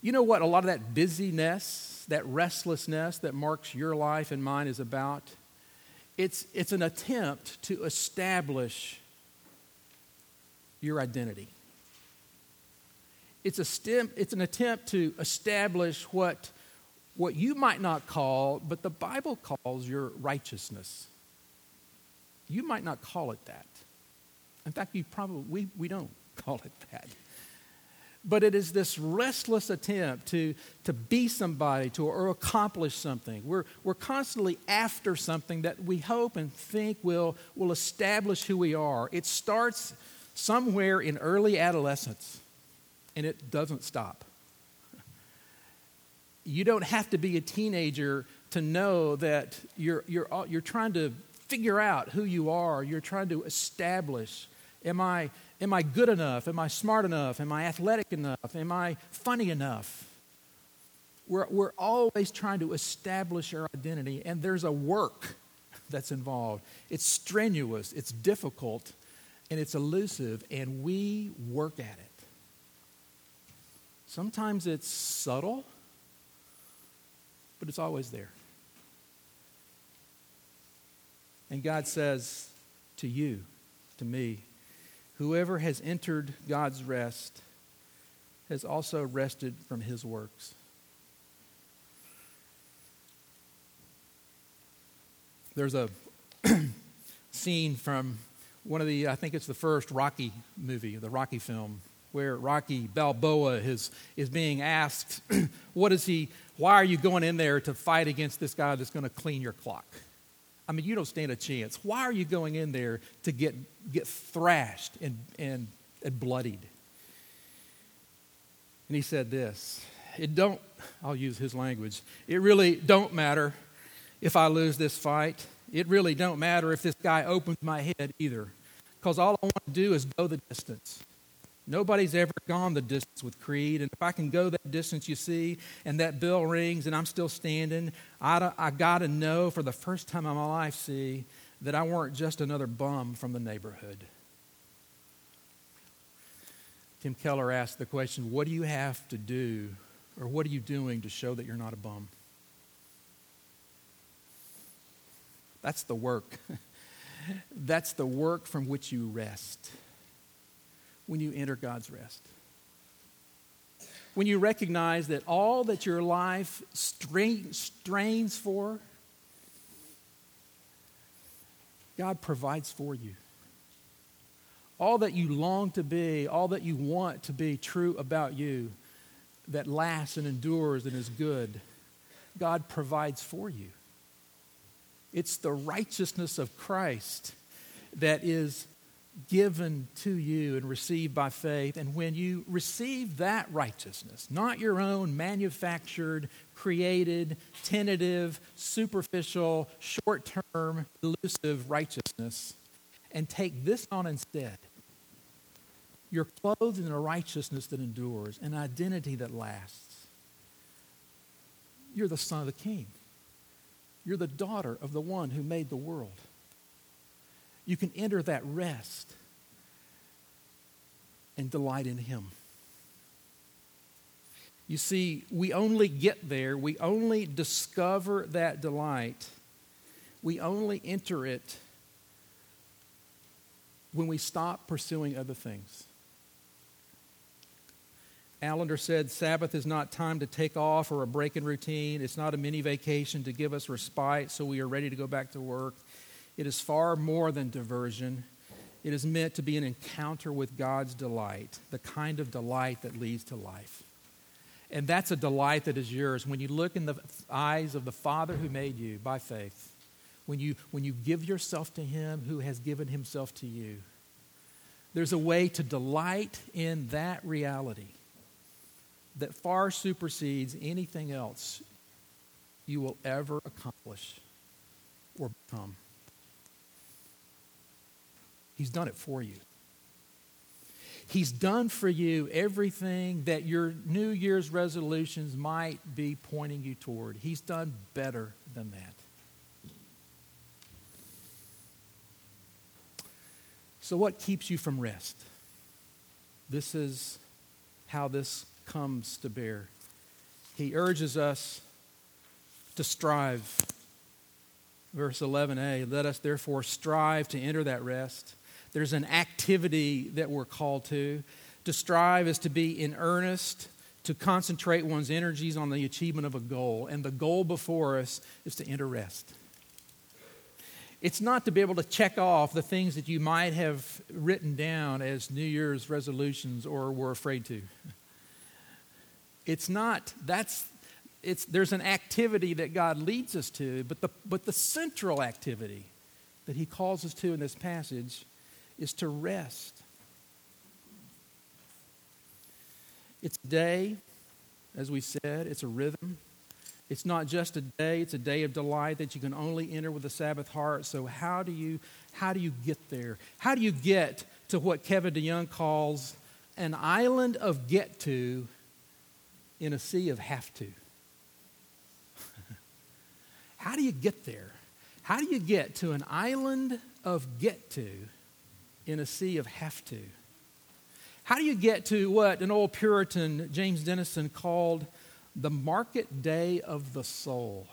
you 0.03 0.13
know 0.13 0.23
what 0.23 0.43
a 0.43 0.47
lot 0.47 0.59
of 0.59 0.67
that 0.67 0.95
busyness, 0.95 2.05
that 2.09 2.27
restlessness 2.27 3.19
that 3.19 3.35
marks 3.35 3.75
your 3.75 3.97
life 3.97 4.33
and 4.33 4.43
mine 4.43 4.67
is 4.67 4.81
about? 4.81 5.23
It's, 6.19 6.47
it's 6.53 6.73
an 6.73 6.83
attempt 6.83 7.63
to 7.63 7.85
establish 7.85 9.01
your 10.81 11.01
identity. 11.01 11.49
It's, 13.45 13.59
a 13.59 13.65
stem, 13.65 14.11
it's 14.17 14.33
an 14.33 14.41
attempt 14.41 14.89
to 14.89 15.15
establish 15.19 16.05
what 16.13 16.51
what 17.15 17.37
you 17.37 17.55
might 17.55 17.81
not 17.81 18.07
call, 18.07 18.59
but 18.59 18.83
the 18.83 18.91
Bible 18.91 19.37
calls 19.37 19.89
your 19.89 20.09
righteousness. 20.21 21.07
You 22.49 22.67
might 22.67 22.85
not 22.85 23.03
call 23.03 23.33
it 23.33 23.45
that. 23.47 23.67
In 24.65 24.73
fact, 24.73 24.95
you 24.95 25.05
probably, 25.05 25.45
we, 25.49 25.69
we 25.77 25.89
don't 25.89 26.11
call 26.37 26.61
it 26.65 26.73
that. 26.91 27.07
But 28.25 28.45
it 28.45 28.55
is 28.55 28.73
this 28.73 28.99
restless 28.99 29.69
attempt 29.69 30.27
to, 30.29 30.55
to 30.85 30.93
be 30.93 31.27
somebody, 31.27 31.91
to 31.91 32.07
or 32.07 32.29
accomplish 32.29 32.95
something. 32.95 33.43
We're, 33.45 33.65
we're 33.83 33.95
constantly 33.95 34.59
after 34.69 35.17
something 35.17 35.63
that 35.63 35.83
we 35.83 35.99
hope 35.99 36.37
and 36.37 36.53
think 36.53 36.99
will, 37.03 37.37
will 37.57 37.73
establish 37.73 38.45
who 38.45 38.57
we 38.57 38.75
are. 38.75 39.09
It 39.11 39.27
starts 39.27 39.95
somewhere 40.35 41.01
in 41.01 41.19
early 41.19 41.59
adolescence, 41.59 42.41
and 43.17 43.27
it 43.27 43.51
doesn't 43.51 43.83
stop 43.83 44.25
you 46.45 46.63
don't 46.63 46.85
have 46.85 47.11
to 47.11 47.19
be 47.19 47.37
a 47.37 47.41
teenager 47.41 48.25
to 48.51 48.61
know 48.61 49.17
that 49.17 49.59
you're, 49.77 50.05
you're, 50.07 50.29
you're 50.49 50.61
trying 50.61 50.93
to 50.93 51.13
figure 51.49 51.81
out 51.81 52.11
who 52.11 52.23
you 52.25 52.51
are. 52.51 52.85
You're 52.85 53.01
trying 53.01 53.31
to 53.31 53.43
establish 53.43 54.47
am 54.85 55.01
I, 55.01 55.31
am 55.63 55.73
I 55.73 55.83
good 55.83 56.09
enough? 56.09 56.49
Am 56.49 56.59
I 56.59 56.67
smart 56.69 57.05
enough? 57.05 57.41
Am 57.41 57.53
I 57.53 57.65
athletic 57.65 58.13
enough? 58.13 58.55
Am 58.55 58.73
I 58.73 58.97
funny 59.13 59.49
enough? 59.51 60.05
We're, 61.29 61.47
we're 61.49 61.73
always 61.79 62.33
trying 62.33 62.59
to 62.59 62.73
establish 62.73 63.55
our 63.55 63.69
identity, 63.75 64.23
and 64.27 64.43
there's 64.43 64.65
a 64.65 64.73
work 64.73 65.37
that's 65.89 66.11
involved. 66.11 66.65
It's 66.91 67.07
strenuous, 67.07 67.93
it's 67.93 68.11
difficult, 68.11 68.93
and 69.51 69.61
it's 69.61 69.75
elusive, 69.75 70.43
and 70.51 70.83
we 70.83 71.31
work 71.49 71.79
at 71.79 71.85
it. 71.85 72.25
Sometimes 74.07 74.67
it's 74.67 74.89
subtle, 74.89 75.65
but 77.61 77.69
it's 77.69 77.79
always 77.79 78.11
there. 78.11 78.31
And 81.51 81.63
God 81.63 81.87
says 81.87 82.49
to 82.97 83.07
you, 83.07 83.45
to 83.99 84.05
me, 84.05 84.41
whoever 85.23 85.59
has 85.59 85.81
entered 85.85 86.35
God's 86.49 86.83
rest 86.83 87.43
has 88.49 88.65
also 88.65 89.05
rested 89.05 89.55
from 89.69 89.81
his 89.81 90.05
works. 90.05 90.55
There's 95.55 95.77
a 95.77 95.89
scene 97.31 97.77
from 97.77 98.19
one 98.65 98.81
of 98.81 98.89
the, 98.89 99.07
I 99.07 99.15
think 99.15 99.35
it's 99.35 99.47
the 99.47 99.55
first 99.55 99.93
Rocky 99.93 100.33
movie, 100.57 100.97
the 100.97 101.09
Rocky 101.09 101.39
film, 101.39 101.83
where 102.11 102.35
Rocky 102.35 102.89
Balboa 102.93 103.59
is, 103.59 103.93
is 104.17 104.29
being 104.29 104.61
asked, 104.61 105.21
what 105.73 105.93
is 105.93 106.05
he, 106.05 106.31
why 106.57 106.73
are 106.75 106.85
you 106.85 106.97
going 106.97 107.23
in 107.23 107.37
there 107.37 107.61
to 107.61 107.75
fight 107.75 108.09
against 108.09 108.41
this 108.41 108.55
guy 108.55 108.75
that's 108.75 108.91
going 108.91 109.05
to 109.05 109.09
clean 109.09 109.41
your 109.41 109.53
clock? 109.53 109.87
I 110.69 110.73
mean, 110.73 110.87
you 110.87 110.95
don't 110.95 111.07
stand 111.07 111.33
a 111.33 111.37
chance. 111.37 111.79
Why 111.83 112.03
are 112.03 112.13
you 112.13 112.25
going 112.25 112.55
in 112.55 112.73
there 112.73 113.01
to 113.25 113.33
get, 113.33 113.55
get 113.93 114.07
thrashed 114.07 114.93
and, 115.01 115.19
and, 115.39 115.69
and 116.03 116.19
bloodied? 116.19 116.61
And 118.89 118.97
he 118.97 119.03
said 119.03 119.31
this 119.31 119.85
It 120.19 120.35
don't, 120.35 120.61
I'll 121.03 121.17
use 121.17 121.39
his 121.39 121.55
language, 121.55 122.01
it 122.29 122.41
really 122.41 122.77
don't 122.77 123.13
matter 123.13 123.55
if 124.21 124.37
I 124.37 124.47
lose 124.47 124.77
this 124.77 124.97
fight. 124.97 125.45
It 125.73 125.89
really 125.89 126.15
don't 126.15 126.39
matter 126.39 126.73
if 126.73 126.83
this 126.83 126.95
guy 127.03 127.25
opens 127.25 127.57
my 127.63 127.81
head 127.81 128.13
either. 128.19 128.53
Because 129.01 129.19
all 129.19 129.35
I 129.43 129.47
want 129.47 129.65
to 129.65 129.71
do 129.71 129.95
is 129.95 130.05
go 130.05 130.27
the 130.27 130.37
distance. 130.49 131.03
Nobody's 131.67 132.15
ever 132.15 132.33
gone 132.49 132.75
the 132.75 132.83
distance 132.83 133.23
with 133.23 133.41
Creed. 133.41 133.83
And 133.83 133.91
if 133.93 134.03
I 134.03 134.13
can 134.13 134.31
go 134.31 134.51
that 134.51 134.71
distance, 134.71 135.09
you 135.09 135.15
see, 135.15 135.59
and 135.85 136.01
that 136.01 136.19
bell 136.19 136.45
rings 136.45 136.87
and 136.87 136.97
I'm 136.97 137.07
still 137.07 137.29
standing, 137.29 137.93
I, 138.21 138.53
I 138.59 138.71
got 138.71 138.99
to 138.99 139.09
know 139.09 139.51
for 139.51 139.63
the 139.63 139.73
first 139.73 140.09
time 140.09 140.27
in 140.27 140.35
my 140.35 140.47
life, 140.47 140.75
see, 140.75 141.25
that 141.63 141.75
I 141.75 141.85
weren't 141.85 142.15
just 142.15 142.41
another 142.41 142.67
bum 142.67 143.15
from 143.15 143.33
the 143.33 143.39
neighborhood. 143.39 144.05
Tim 147.01 147.15
Keller 147.15 147.51
asked 147.53 147.79
the 147.79 147.87
question 147.87 148.31
what 148.31 148.47
do 148.47 148.53
you 148.53 148.63
have 148.63 149.07
to 149.09 149.19
do, 149.19 149.71
or 150.21 150.27
what 150.27 150.47
are 150.47 150.51
you 150.51 150.61
doing 150.61 151.03
to 151.03 151.09
show 151.09 151.35
that 151.35 151.47
you're 151.47 151.57
not 151.57 151.73
a 151.73 151.77
bum? 151.77 152.09
That's 155.63 155.85
the 155.85 155.95
work. 155.95 156.39
That's 157.57 157.93
the 157.93 158.07
work 158.07 158.47
from 158.47 158.67
which 158.67 158.91
you 158.91 159.07
rest 159.07 159.71
when 161.07 161.21
you 161.21 161.33
enter 161.35 161.57
God's 161.57 161.91
rest. 161.91 162.21
When 164.15 164.27
you 164.27 164.39
recognize 164.39 165.09
that 165.09 165.23
all 165.27 165.65
that 165.65 165.87
your 165.87 166.03
life 166.03 166.63
strain, 166.75 167.53
strains 167.53 168.37
for, 168.37 168.79
God 171.97 172.21
provides 172.21 172.71
for 172.71 172.95
you. 172.95 173.15
All 174.79 174.99
that 174.99 175.13
you 175.13 175.33
long 175.33 175.71
to 175.73 175.83
be, 175.83 176.27
all 176.27 176.49
that 176.49 176.63
you 176.63 176.77
want 176.77 177.23
to 177.25 177.33
be 177.33 177.57
true 177.57 177.97
about 177.97 178.35
you, 178.35 178.73
that 179.49 179.67
lasts 179.67 180.17
and 180.17 180.27
endures 180.27 180.85
and 180.85 180.95
is 180.95 181.09
good, 181.09 181.61
God 182.39 182.69
provides 182.69 183.23
for 183.23 183.49
you. 183.49 183.69
It's 185.13 185.37
the 185.37 185.53
righteousness 185.53 186.39
of 186.39 186.57
Christ 186.57 187.35
that 187.97 188.25
is 188.25 188.67
given 189.29 189.89
to 189.95 190.11
you 190.11 190.57
and 190.57 190.69
received 190.69 191.15
by 191.15 191.29
faith. 191.29 191.77
And 191.77 191.95
when 191.95 192.15
you 192.15 192.45
receive 192.49 193.19
that 193.19 193.47
righteousness, 193.53 194.29
not 194.31 194.59
your 194.59 194.81
own 194.81 195.17
manufactured, 195.17 196.29
created, 196.55 197.37
tentative, 197.63 198.41
superficial, 198.55 199.69
short 199.79 200.31
term, 200.55 200.87
elusive 201.03 201.71
righteousness, 201.71 202.55
and 203.11 203.29
take 203.29 203.65
this 203.65 203.87
on 203.93 204.07
instead, 204.07 204.59
you're 206.11 206.29
clothed 206.43 206.79
in 206.79 206.91
a 206.91 206.99
righteousness 206.99 207.67
that 207.69 207.81
endures, 207.81 208.39
an 208.43 208.55
identity 208.55 209.15
that 209.17 209.31
lasts. 209.31 210.07
You're 211.95 212.09
the 212.09 212.17
son 212.17 212.41
of 212.41 212.47
the 212.47 212.53
king. 212.53 212.87
You're 214.05 214.17
the 214.17 214.27
daughter 214.27 214.79
of 214.81 214.93
the 214.93 215.01
one 215.01 215.31
who 215.31 215.43
made 215.43 215.69
the 215.69 215.77
world 215.77 216.21
you 217.67 217.77
can 217.77 217.93
enter 217.95 218.23
that 218.23 218.43
rest 218.45 219.15
and 221.37 221.51
delight 221.51 221.87
in 221.87 221.99
Him. 221.99 222.29
You 224.69 224.77
see, 224.79 225.25
we 225.31 225.53
only 225.53 225.89
get 225.89 226.29
there, 226.29 226.57
we 226.57 226.79
only 226.79 227.27
discover 227.27 228.27
that 228.31 228.61
delight, 228.61 229.29
we 230.23 230.41
only 230.41 230.81
enter 230.85 231.27
it 231.27 231.57
when 233.93 234.07
we 234.07 234.19
stop 234.19 234.67
pursuing 234.67 235.19
other 235.19 235.35
things. 235.35 235.85
Allender 238.43 238.77
said, 238.77 239.11
Sabbath 239.11 239.55
is 239.55 239.67
not 239.67 239.93
time 239.93 240.19
to 240.19 240.27
take 240.27 240.57
off 240.57 240.91
or 240.91 241.03
a 241.03 241.07
break 241.07 241.37
in 241.37 241.45
routine. 241.45 242.03
It's 242.03 242.17
not 242.17 242.35
a 242.35 242.37
mini 242.37 242.61
vacation 242.61 243.23
to 243.25 243.33
give 243.33 243.53
us 243.53 243.69
respite 243.69 244.33
so 244.33 244.45
we 244.45 244.61
are 244.61 244.67
ready 244.67 244.91
to 244.91 244.97
go 244.97 245.07
back 245.07 245.31
to 245.33 245.41
work. 245.41 245.75
It 246.37 246.47
is 246.47 246.61
far 246.61 246.97
more 246.97 247.31
than 247.31 247.51
diversion. 247.51 248.25
It 248.85 248.93
is 248.93 249.07
meant 249.07 249.35
to 249.35 249.43
be 249.43 249.57
an 249.57 249.65
encounter 249.65 250.33
with 250.33 250.57
God's 250.57 250.95
delight, 250.95 251.59
the 251.71 251.79
kind 251.79 252.21
of 252.21 252.31
delight 252.31 252.83
that 252.83 252.99
leads 252.99 253.25
to 253.25 253.37
life. 253.37 253.83
And 254.71 254.87
that's 254.87 255.11
a 255.11 255.17
delight 255.17 255.65
that 255.65 255.77
is 255.77 255.93
yours 255.93 256.27
when 256.27 256.41
you 256.41 256.49
look 256.49 256.77
in 256.77 256.87
the 256.87 256.95
eyes 257.31 257.75
of 257.75 257.85
the 257.85 257.93
Father 257.93 258.35
who 258.35 258.49
made 258.49 258.79
you 258.79 258.99
by 258.99 259.19
faith, 259.19 259.71
when 260.25 260.41
you, 260.41 260.55
when 260.71 260.83
you 260.83 260.93
give 260.93 261.25
yourself 261.25 261.75
to 261.75 261.83
Him 261.83 262.23
who 262.27 262.39
has 262.39 262.59
given 262.59 262.89
Himself 262.89 263.35
to 263.37 263.47
you. 263.47 263.79
There's 264.95 265.13
a 265.13 265.19
way 265.19 265.49
to 265.49 265.63
delight 265.63 266.41
in 266.55 266.89
that 266.89 267.25
reality 267.25 267.89
that 269.17 269.35
far 269.35 269.71
supersedes 269.71 270.57
anything 270.61 271.13
else 271.13 271.63
you 272.67 272.81
will 272.81 272.97
ever 273.05 273.41
accomplish 273.45 274.21
or 275.19 275.31
become. 275.47 275.77
He's 278.55 278.71
done 278.71 278.89
it 278.89 278.95
for 278.95 279.23
you. 279.23 279.37
He's 281.07 281.33
done 281.33 281.69
for 281.69 281.89
you 281.89 282.29
everything 282.33 283.25
that 283.25 283.45
your 283.45 283.75
New 283.85 284.09
Year's 284.09 284.51
resolutions 284.51 285.37
might 285.37 285.81
be 285.95 286.17
pointing 286.17 286.63
you 286.63 286.75
toward. 286.75 287.17
He's 287.17 287.41
done 287.41 287.75
better 287.93 288.35
than 288.55 288.71
that. 288.71 288.95
So, 293.81 293.97
what 293.97 294.19
keeps 294.19 294.49
you 294.49 294.57
from 294.57 294.81
rest? 294.81 295.17
This 296.49 296.75
is 296.75 297.19
how 297.89 298.09
this 298.09 298.47
comes 298.65 299.19
to 299.19 299.29
bear. 299.29 299.69
He 300.57 300.75
urges 300.75 301.17
us 301.17 301.61
to 302.77 302.85
strive. 302.85 303.43
Verse 304.95 305.21
11a 305.21 305.91
let 305.91 306.07
us 306.07 306.19
therefore 306.19 306.63
strive 306.63 307.29
to 307.29 307.41
enter 307.41 307.65
that 307.65 307.83
rest. 307.83 308.35
There's 308.73 308.93
an 308.93 309.05
activity 309.05 310.09
that 310.15 310.31
we're 310.31 310.45
called 310.45 310.85
to. 310.87 311.23
To 311.65 311.73
strive 311.73 312.27
is 312.27 312.39
to 312.41 312.49
be 312.49 312.81
in 312.81 312.95
earnest, 312.95 313.69
to 314.05 314.15
concentrate 314.15 314.85
one's 314.85 315.11
energies 315.11 315.57
on 315.57 315.71
the 315.71 315.85
achievement 315.85 316.27
of 316.27 316.35
a 316.35 316.41
goal. 316.41 316.87
And 316.87 317.05
the 317.05 317.11
goal 317.11 317.45
before 317.45 317.99
us 317.99 318.21
is 318.45 318.57
to 318.57 318.67
enter 318.67 318.87
rest. 318.87 319.35
It's 321.01 321.21
not 321.21 321.45
to 321.47 321.51
be 321.51 321.61
able 321.61 321.75
to 321.75 321.85
check 321.85 322.17
off 322.17 322.53
the 322.53 322.63
things 322.63 322.95
that 322.95 323.09
you 323.09 323.19
might 323.19 323.53
have 323.55 324.01
written 324.13 324.55
down 324.55 325.03
as 325.03 325.31
New 325.31 325.43
Year's 325.43 325.91
resolutions 325.91 326.65
or 326.65 326.93
were 326.93 327.11
afraid 327.11 327.45
to. 327.47 327.61
It's 329.45 329.69
not, 329.69 330.15
that's, 330.25 330.65
it's, 331.23 331.45
there's 331.45 331.73
an 331.73 331.83
activity 331.83 332.55
that 332.55 332.73
God 332.73 332.99
leads 332.99 333.35
us 333.35 333.51
to, 333.51 333.83
but 333.85 334.01
the, 334.01 334.11
but 334.25 334.45
the 334.45 334.53
central 334.53 335.23
activity 335.23 335.87
that 336.47 336.55
He 336.55 336.67
calls 336.67 337.05
us 337.05 337.15
to 337.15 337.35
in 337.35 337.41
this 337.41 337.57
passage 337.57 338.25
is 338.79 338.93
to 338.95 339.09
rest. 339.09 339.83
It's 343.23 343.39
a 343.45 343.49
day, 343.49 343.97
as 344.77 344.91
we 344.91 345.01
said, 345.01 345.47
it's 345.47 345.63
a 345.63 345.69
rhythm. 345.69 346.19
It's 346.91 347.07
not 347.07 347.27
just 347.27 347.57
a 347.57 347.63
day, 347.63 348.03
it's 348.03 348.13
a 348.13 348.19
day 348.19 348.43
of 348.43 348.53
delight 348.53 348.99
that 348.99 349.15
you 349.15 349.21
can 349.21 349.33
only 349.33 349.73
enter 349.73 349.91
with 349.91 350.05
a 350.05 350.11
Sabbath 350.11 350.49
heart. 350.49 350.85
So 350.85 351.07
how 351.07 351.43
do 351.43 351.53
you 351.53 351.81
how 352.13 352.33
do 352.33 352.41
you 352.41 352.53
get 352.67 352.77
there? 352.91 353.17
How 353.39 353.55
do 353.55 353.63
you 353.63 353.73
get 353.73 354.25
to 354.49 354.59
what 354.59 354.83
Kevin 354.83 355.15
DeYoung 355.15 355.49
calls 355.49 356.15
an 356.59 356.75
island 356.75 357.37
of 357.37 357.67
get 357.67 357.99
to 358.01 358.47
in 359.59 359.73
a 359.73 359.79
sea 359.79 360.11
of 360.11 360.19
have 360.19 360.53
to? 360.55 360.67
how 363.57 363.75
do 363.75 363.83
you 363.83 363.93
get 363.93 364.27
there? 364.27 364.53
How 365.03 365.19
do 365.19 365.25
you 365.27 365.39
get 365.39 365.77
to 365.77 365.93
an 365.93 366.05
island 366.11 366.79
of 367.05 367.39
get 367.39 367.71
to 367.71 367.89
in 368.87 369.01
a 369.01 369.07
sea 369.07 369.37
of 369.37 369.47
have 369.47 369.85
to? 369.87 369.99
How 371.25 371.37
do 371.37 371.45
you 371.45 371.55
get 371.55 371.87
to 371.87 372.11
what 372.11 372.41
an 372.41 372.51
old 372.51 372.73
Puritan, 372.73 373.51
James 373.53 373.85
Denison, 373.85 374.29
called 374.29 374.87
the 375.37 375.51
market 375.51 376.23
day 376.23 376.61
of 376.61 376.93
the 376.93 377.05
soul? 377.05 377.69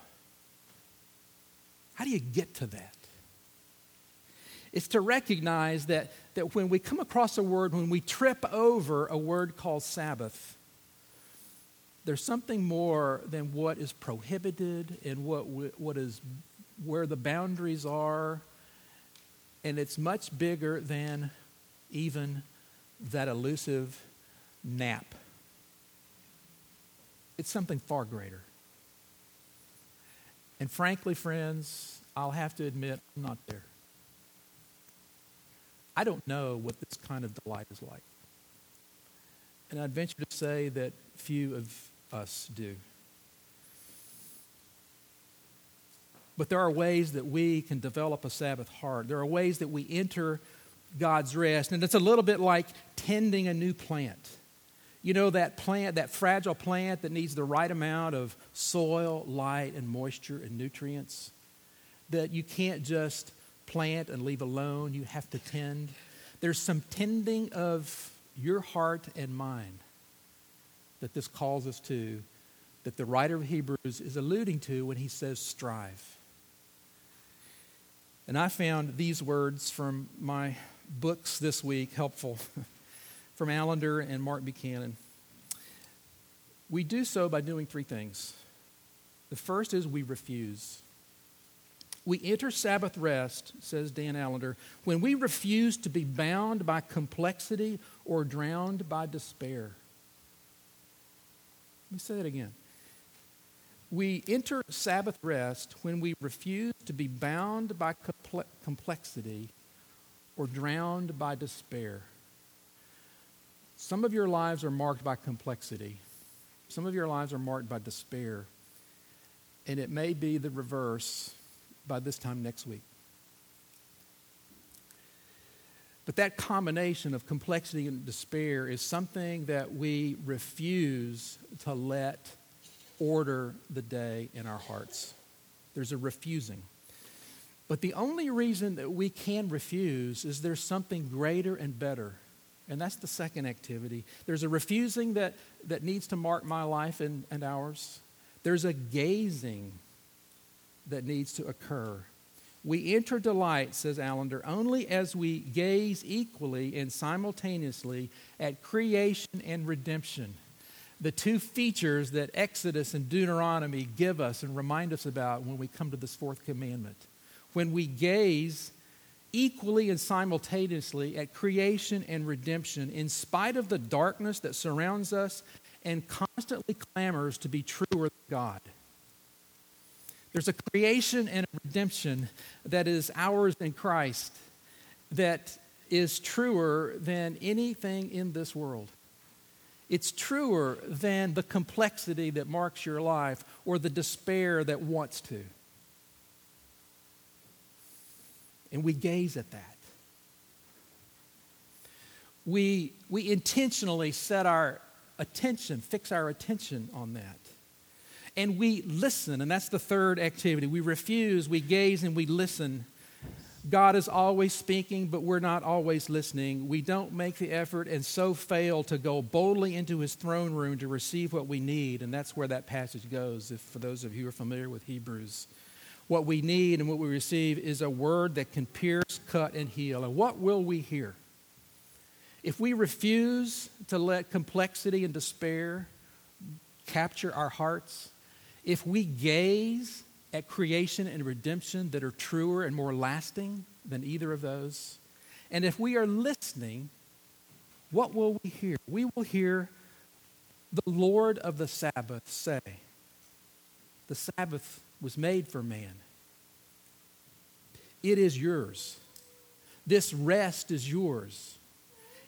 How 1.95 2.05
do 2.05 2.11
you 2.11 2.19
get 2.19 2.53
to 2.55 2.67
that? 2.67 2.95
It's 4.71 4.89
to 4.89 5.01
recognize 5.01 5.87
that, 5.87 6.11
that 6.35 6.53
when 6.53 6.69
we 6.69 6.77
come 6.79 6.99
across 6.99 7.37
a 7.37 7.43
word, 7.43 7.73
when 7.73 7.89
we 7.89 8.01
trip 8.01 8.45
over 8.53 9.07
a 9.07 9.17
word 9.17 9.57
called 9.57 9.81
Sabbath, 9.83 10.57
there's 12.05 12.23
something 12.23 12.63
more 12.63 13.21
than 13.25 13.51
what 13.51 13.77
is 13.77 13.91
prohibited 13.91 14.99
and 15.03 15.25
what, 15.25 15.47
what 15.47 15.97
is 15.97 16.21
where 16.85 17.05
the 17.05 17.17
boundaries 17.17 17.85
are 17.85 18.41
and 19.63 19.77
it's 19.77 19.97
much 19.97 20.35
bigger 20.37 20.79
than 20.79 21.31
even 21.91 22.43
that 23.11 23.27
elusive 23.27 24.01
nap. 24.63 25.15
It's 27.37 27.49
something 27.49 27.79
far 27.79 28.05
greater. 28.05 28.41
And 30.59 30.69
frankly, 30.69 31.13
friends, 31.13 32.01
I'll 32.15 32.31
have 32.31 32.55
to 32.55 32.65
admit, 32.65 32.99
I'm 33.15 33.23
not 33.23 33.37
there. 33.47 33.63
I 35.95 36.03
don't 36.03 36.25
know 36.27 36.57
what 36.57 36.79
this 36.79 36.97
kind 37.07 37.23
of 37.23 37.33
delight 37.43 37.67
is 37.71 37.81
like. 37.81 38.03
And 39.71 39.79
I'd 39.79 39.93
venture 39.93 40.25
to 40.25 40.35
say 40.35 40.69
that 40.69 40.93
few 41.15 41.55
of 41.55 41.89
us 42.11 42.49
do. 42.53 42.75
But 46.39 46.47
there 46.47 46.61
are 46.61 46.71
ways 46.71 47.11
that 47.11 47.25
we 47.25 47.61
can 47.61 47.81
develop 47.81 48.23
a 48.23 48.29
Sabbath 48.29 48.69
heart. 48.69 49.09
There 49.09 49.19
are 49.19 49.25
ways 49.25 49.57
that 49.57 49.67
we 49.67 49.85
enter 49.89 50.39
God's 50.97 51.35
rest. 51.35 51.73
And 51.73 51.83
it's 51.83 51.95
a 51.95 51.99
little 51.99 52.23
bit 52.23 52.39
like 52.39 52.67
tending 52.95 53.49
a 53.49 53.53
new 53.53 53.73
plant. 53.73 54.37
You 55.01 55.13
know, 55.13 55.31
that 55.31 55.57
plant, 55.57 55.95
that 55.95 56.11
fragile 56.11 56.55
plant 56.55 57.01
that 57.01 57.11
needs 57.11 57.35
the 57.35 57.43
right 57.43 57.69
amount 57.69 58.15
of 58.15 58.37
soil, 58.53 59.25
light, 59.27 59.73
and 59.73 59.85
moisture 59.85 60.37
and 60.37 60.57
nutrients, 60.57 61.31
that 62.09 62.31
you 62.31 62.41
can't 62.41 62.83
just 62.83 63.33
plant 63.65 64.09
and 64.09 64.21
leave 64.21 64.41
alone. 64.41 64.93
You 64.93 65.03
have 65.03 65.29
to 65.31 65.39
tend. 65.39 65.89
There's 66.39 66.57
some 66.57 66.83
tending 66.89 67.51
of 67.51 68.11
your 68.37 68.61
heart 68.61 69.09
and 69.17 69.35
mind 69.35 69.79
that 71.01 71.13
this 71.13 71.27
calls 71.27 71.67
us 71.67 71.81
to, 71.81 72.23
that 72.85 72.95
the 72.95 73.05
writer 73.05 73.35
of 73.35 73.43
Hebrews 73.43 73.99
is 73.99 74.15
alluding 74.15 74.61
to 74.61 74.85
when 74.85 74.95
he 74.95 75.09
says 75.09 75.41
strive. 75.41 76.15
And 78.29 78.37
I 78.37 78.47
found 78.47 78.95
these 78.95 79.23
words 79.23 79.71
from 79.71 80.07
my 80.19 80.55
books 80.87 81.39
this 81.39 81.63
week 81.63 81.93
helpful 81.93 82.37
from 83.35 83.49
Allender 83.49 84.01
and 84.01 84.21
Mark 84.21 84.45
Buchanan. 84.45 84.97
We 86.69 86.83
do 86.83 87.05
so 87.05 87.27
by 87.27 87.41
doing 87.41 87.65
three 87.65 87.81
things. 87.81 88.35
The 89.31 89.35
first 89.35 89.73
is 89.73 89.87
we 89.87 90.03
refuse. 90.03 90.83
We 92.05 92.21
enter 92.23 92.51
Sabbath 92.51 92.99
rest, 92.99 93.53
says 93.61 93.89
Dan 93.89 94.15
Allender, 94.15 94.57
when 94.83 95.01
we 95.01 95.15
refuse 95.15 95.75
to 95.77 95.89
be 95.89 96.03
bound 96.03 96.67
by 96.67 96.81
complexity 96.81 97.79
or 98.05 98.23
drowned 98.23 98.87
by 98.87 99.07
despair. 99.07 99.71
Let 101.89 101.93
me 101.93 101.97
say 101.97 102.17
that 102.17 102.27
again. 102.27 102.51
We 103.91 104.23
enter 104.27 104.61
Sabbath 104.69 105.17
rest 105.23 105.75
when 105.81 105.99
we 105.99 106.13
refuse 106.21 106.73
to 106.85 106.93
be 106.93 107.07
bound 107.07 107.79
by 107.79 107.95
complexity 108.63 109.49
or 110.37 110.45
drowned 110.45 111.17
by 111.17 111.35
despair. 111.35 112.01
Some 113.75 114.05
of 114.05 114.13
your 114.13 114.27
lives 114.27 114.63
are 114.63 114.71
marked 114.71 115.03
by 115.03 115.15
complexity. 115.15 115.99
Some 116.67 116.85
of 116.85 116.93
your 116.93 117.07
lives 117.07 117.33
are 117.33 117.39
marked 117.39 117.67
by 117.67 117.79
despair. 117.79 118.45
And 119.65 119.79
it 119.79 119.89
may 119.89 120.13
be 120.13 120.37
the 120.37 120.49
reverse 120.49 121.33
by 121.87 121.99
this 121.99 122.19
time 122.19 122.43
next 122.43 122.67
week. 122.67 122.81
But 126.05 126.15
that 126.17 126.37
combination 126.37 127.13
of 127.13 127.25
complexity 127.25 127.87
and 127.87 128.05
despair 128.05 128.67
is 128.67 128.81
something 128.81 129.45
that 129.45 129.73
we 129.73 130.15
refuse 130.25 131.37
to 131.63 131.73
let 131.73 132.35
order 132.99 133.55
the 133.69 133.81
day 133.81 134.29
in 134.33 134.45
our 134.45 134.57
hearts. 134.57 135.13
There's 135.73 135.91
a 135.91 135.97
refusing. 135.97 136.63
But 137.67 137.81
the 137.81 137.93
only 137.93 138.29
reason 138.29 138.75
that 138.75 138.91
we 138.91 139.09
can 139.09 139.47
refuse 139.47 140.25
is 140.25 140.41
there's 140.41 140.63
something 140.63 141.07
greater 141.07 141.55
and 141.55 141.77
better. 141.77 142.15
And 142.67 142.79
that's 142.79 142.97
the 142.97 143.07
second 143.07 143.45
activity. 143.45 144.05
There's 144.25 144.43
a 144.43 144.49
refusing 144.49 145.13
that, 145.13 145.35
that 145.67 145.83
needs 145.83 146.07
to 146.07 146.15
mark 146.15 146.43
my 146.43 146.63
life 146.63 146.99
and, 146.99 147.25
and 147.31 147.43
ours. 147.43 147.99
There's 148.43 148.65
a 148.65 148.73
gazing 148.73 149.71
that 150.87 151.05
needs 151.05 151.33
to 151.33 151.45
occur. 151.45 152.03
We 152.63 152.95
enter 152.95 153.19
delight, 153.19 153.73
says 153.73 153.99
Allender, 153.99 154.45
only 154.45 154.87
as 154.87 155.15
we 155.15 155.39
gaze 155.39 156.03
equally 156.05 156.75
and 156.75 156.91
simultaneously 156.91 158.09
at 158.39 158.61
creation 158.61 159.41
and 159.45 159.65
redemption 159.67 160.35
the 161.01 161.11
two 161.11 161.39
features 161.39 162.11
that 162.11 162.29
Exodus 162.33 162.93
and 162.93 163.07
Deuteronomy 163.07 163.87
give 163.95 164.19
us 164.19 164.43
and 164.43 164.55
remind 164.55 164.91
us 164.91 165.05
about 165.05 165.43
when 165.43 165.57
we 165.57 165.67
come 165.67 165.91
to 165.91 165.97
this 165.97 166.15
fourth 166.15 166.45
commandment. 166.45 167.07
When 167.53 167.71
we 167.71 167.87
gaze 167.87 168.71
equally 169.31 169.89
and 169.89 169.99
simultaneously 169.99 171.17
at 171.17 171.33
creation 171.33 172.03
and 172.07 172.27
redemption, 172.27 172.89
in 172.89 173.07
spite 173.07 173.55
of 173.55 173.69
the 173.69 173.77
darkness 173.77 174.39
that 174.41 174.55
surrounds 174.55 175.13
us 175.13 175.43
and 175.83 176.05
constantly 176.07 176.75
clamors 176.93 177.37
to 177.37 177.47
be 177.47 177.63
truer 177.63 178.09
than 178.09 178.09
God. 178.29 178.59
There's 180.33 180.47
a 180.47 180.53
creation 180.53 181.27
and 181.27 181.45
a 181.45 181.57
redemption 181.63 182.29
that 182.65 182.87
is 182.87 183.11
ours 183.15 183.55
in 183.59 183.73
Christ 183.73 184.35
that 185.11 185.57
is 185.89 186.19
truer 186.19 186.95
than 186.97 187.37
anything 187.41 188.11
in 188.11 188.33
this 188.33 188.55
world. 188.55 188.89
It's 189.89 190.11
truer 190.11 190.77
than 190.87 191.33
the 191.33 191.41
complexity 191.41 192.29
that 192.31 192.47
marks 192.47 192.85
your 192.85 193.01
life 193.01 193.43
or 193.65 193.79
the 193.79 193.89
despair 193.89 194.63
that 194.63 194.81
wants 194.81 195.19
to. 195.21 195.43
And 198.71 198.83
we 198.83 198.93
gaze 198.93 199.35
at 199.35 199.49
that. 199.49 199.77
We, 202.45 202.93
we 203.09 203.31
intentionally 203.31 204.11
set 204.11 204.45
our 204.45 204.79
attention, 205.17 205.81
fix 205.81 206.11
our 206.11 206.29
attention 206.29 206.89
on 206.93 207.13
that. 207.13 207.39
And 208.37 208.57
we 208.57 208.83
listen, 208.83 209.41
and 209.41 209.49
that's 209.49 209.69
the 209.69 209.79
third 209.79 210.19
activity. 210.19 210.67
We 210.67 210.81
refuse, 210.81 211.49
we 211.49 211.59
gaze, 211.61 212.03
and 212.03 212.15
we 212.15 212.25
listen. 212.25 212.85
God 213.69 213.95
is 213.95 214.07
always 214.07 214.53
speaking, 214.53 215.07
but 215.07 215.21
we're 215.21 215.39
not 215.39 215.63
always 215.63 216.09
listening. 216.09 216.67
We 216.67 216.81
don't 216.81 217.13
make 217.13 217.35
the 217.35 217.51
effort 217.51 217.87
and 217.87 218.05
so 218.05 218.33
fail 218.33 218.83
to 218.85 218.97
go 218.97 219.21
boldly 219.21 219.75
into 219.75 219.99
his 219.99 220.15
throne 220.15 220.53
room 220.53 220.77
to 220.79 220.87
receive 220.87 221.33
what 221.33 221.47
we 221.47 221.59
need. 221.59 222.01
And 222.01 222.13
that's 222.13 222.35
where 222.35 222.47
that 222.47 222.67
passage 222.67 223.09
goes, 223.09 223.51
if 223.51 223.59
for 223.61 223.79
those 223.79 224.03
of 224.03 224.15
you 224.15 224.23
who 224.23 224.29
are 224.29 224.33
familiar 224.33 224.69
with 224.69 224.83
Hebrews. 224.83 225.47
What 226.07 226.25
we 226.25 226.41
need 226.41 226.79
and 226.79 226.89
what 226.89 226.97
we 226.97 227.07
receive 227.07 227.59
is 227.59 227.81
a 227.81 227.89
word 227.89 228.35
that 228.35 228.51
can 228.51 228.65
pierce, 228.65 229.19
cut, 229.27 229.53
and 229.53 229.69
heal. 229.69 230.03
And 230.03 230.15
what 230.15 230.37
will 230.39 230.63
we 230.63 230.79
hear? 230.79 231.15
If 232.41 232.59
we 232.59 232.73
refuse 232.73 233.69
to 233.87 233.99
let 233.99 234.31
complexity 234.31 235.03
and 235.03 235.13
despair 235.13 235.87
capture 236.85 237.33
our 237.35 237.49
hearts, 237.49 238.09
if 238.63 238.87
we 238.87 239.03
gaze 239.03 240.03
at 240.33 240.47
creation 240.47 241.07
and 241.07 241.25
redemption 241.25 241.89
that 241.91 242.03
are 242.03 242.11
truer 242.11 242.63
and 242.63 242.75
more 242.75 242.93
lasting 242.93 243.65
than 243.85 244.03
either 244.03 244.31
of 244.31 244.41
those, 244.41 244.99
and 245.51 245.65
if 245.65 245.79
we 245.79 245.97
are 245.97 246.05
listening, 246.05 246.89
what 247.91 248.13
will 248.13 248.39
we 248.43 248.49
hear? 248.49 248.77
We 248.87 249.05
will 249.05 249.23
hear 249.23 249.69
the 250.71 250.81
Lord 250.85 251.39
of 251.39 251.57
the 251.57 251.67
Sabbath 251.67 252.29
say, 252.29 252.59
The 254.07 254.15
Sabbath 254.15 254.81
was 255.01 255.17
made 255.17 255.47
for 255.47 255.63
man. 255.63 255.93
It 258.03 258.17
is 258.17 258.39
yours. 258.39 258.97
This 259.87 260.13
rest 260.13 260.71
is 260.71 260.89
yours. 260.89 261.57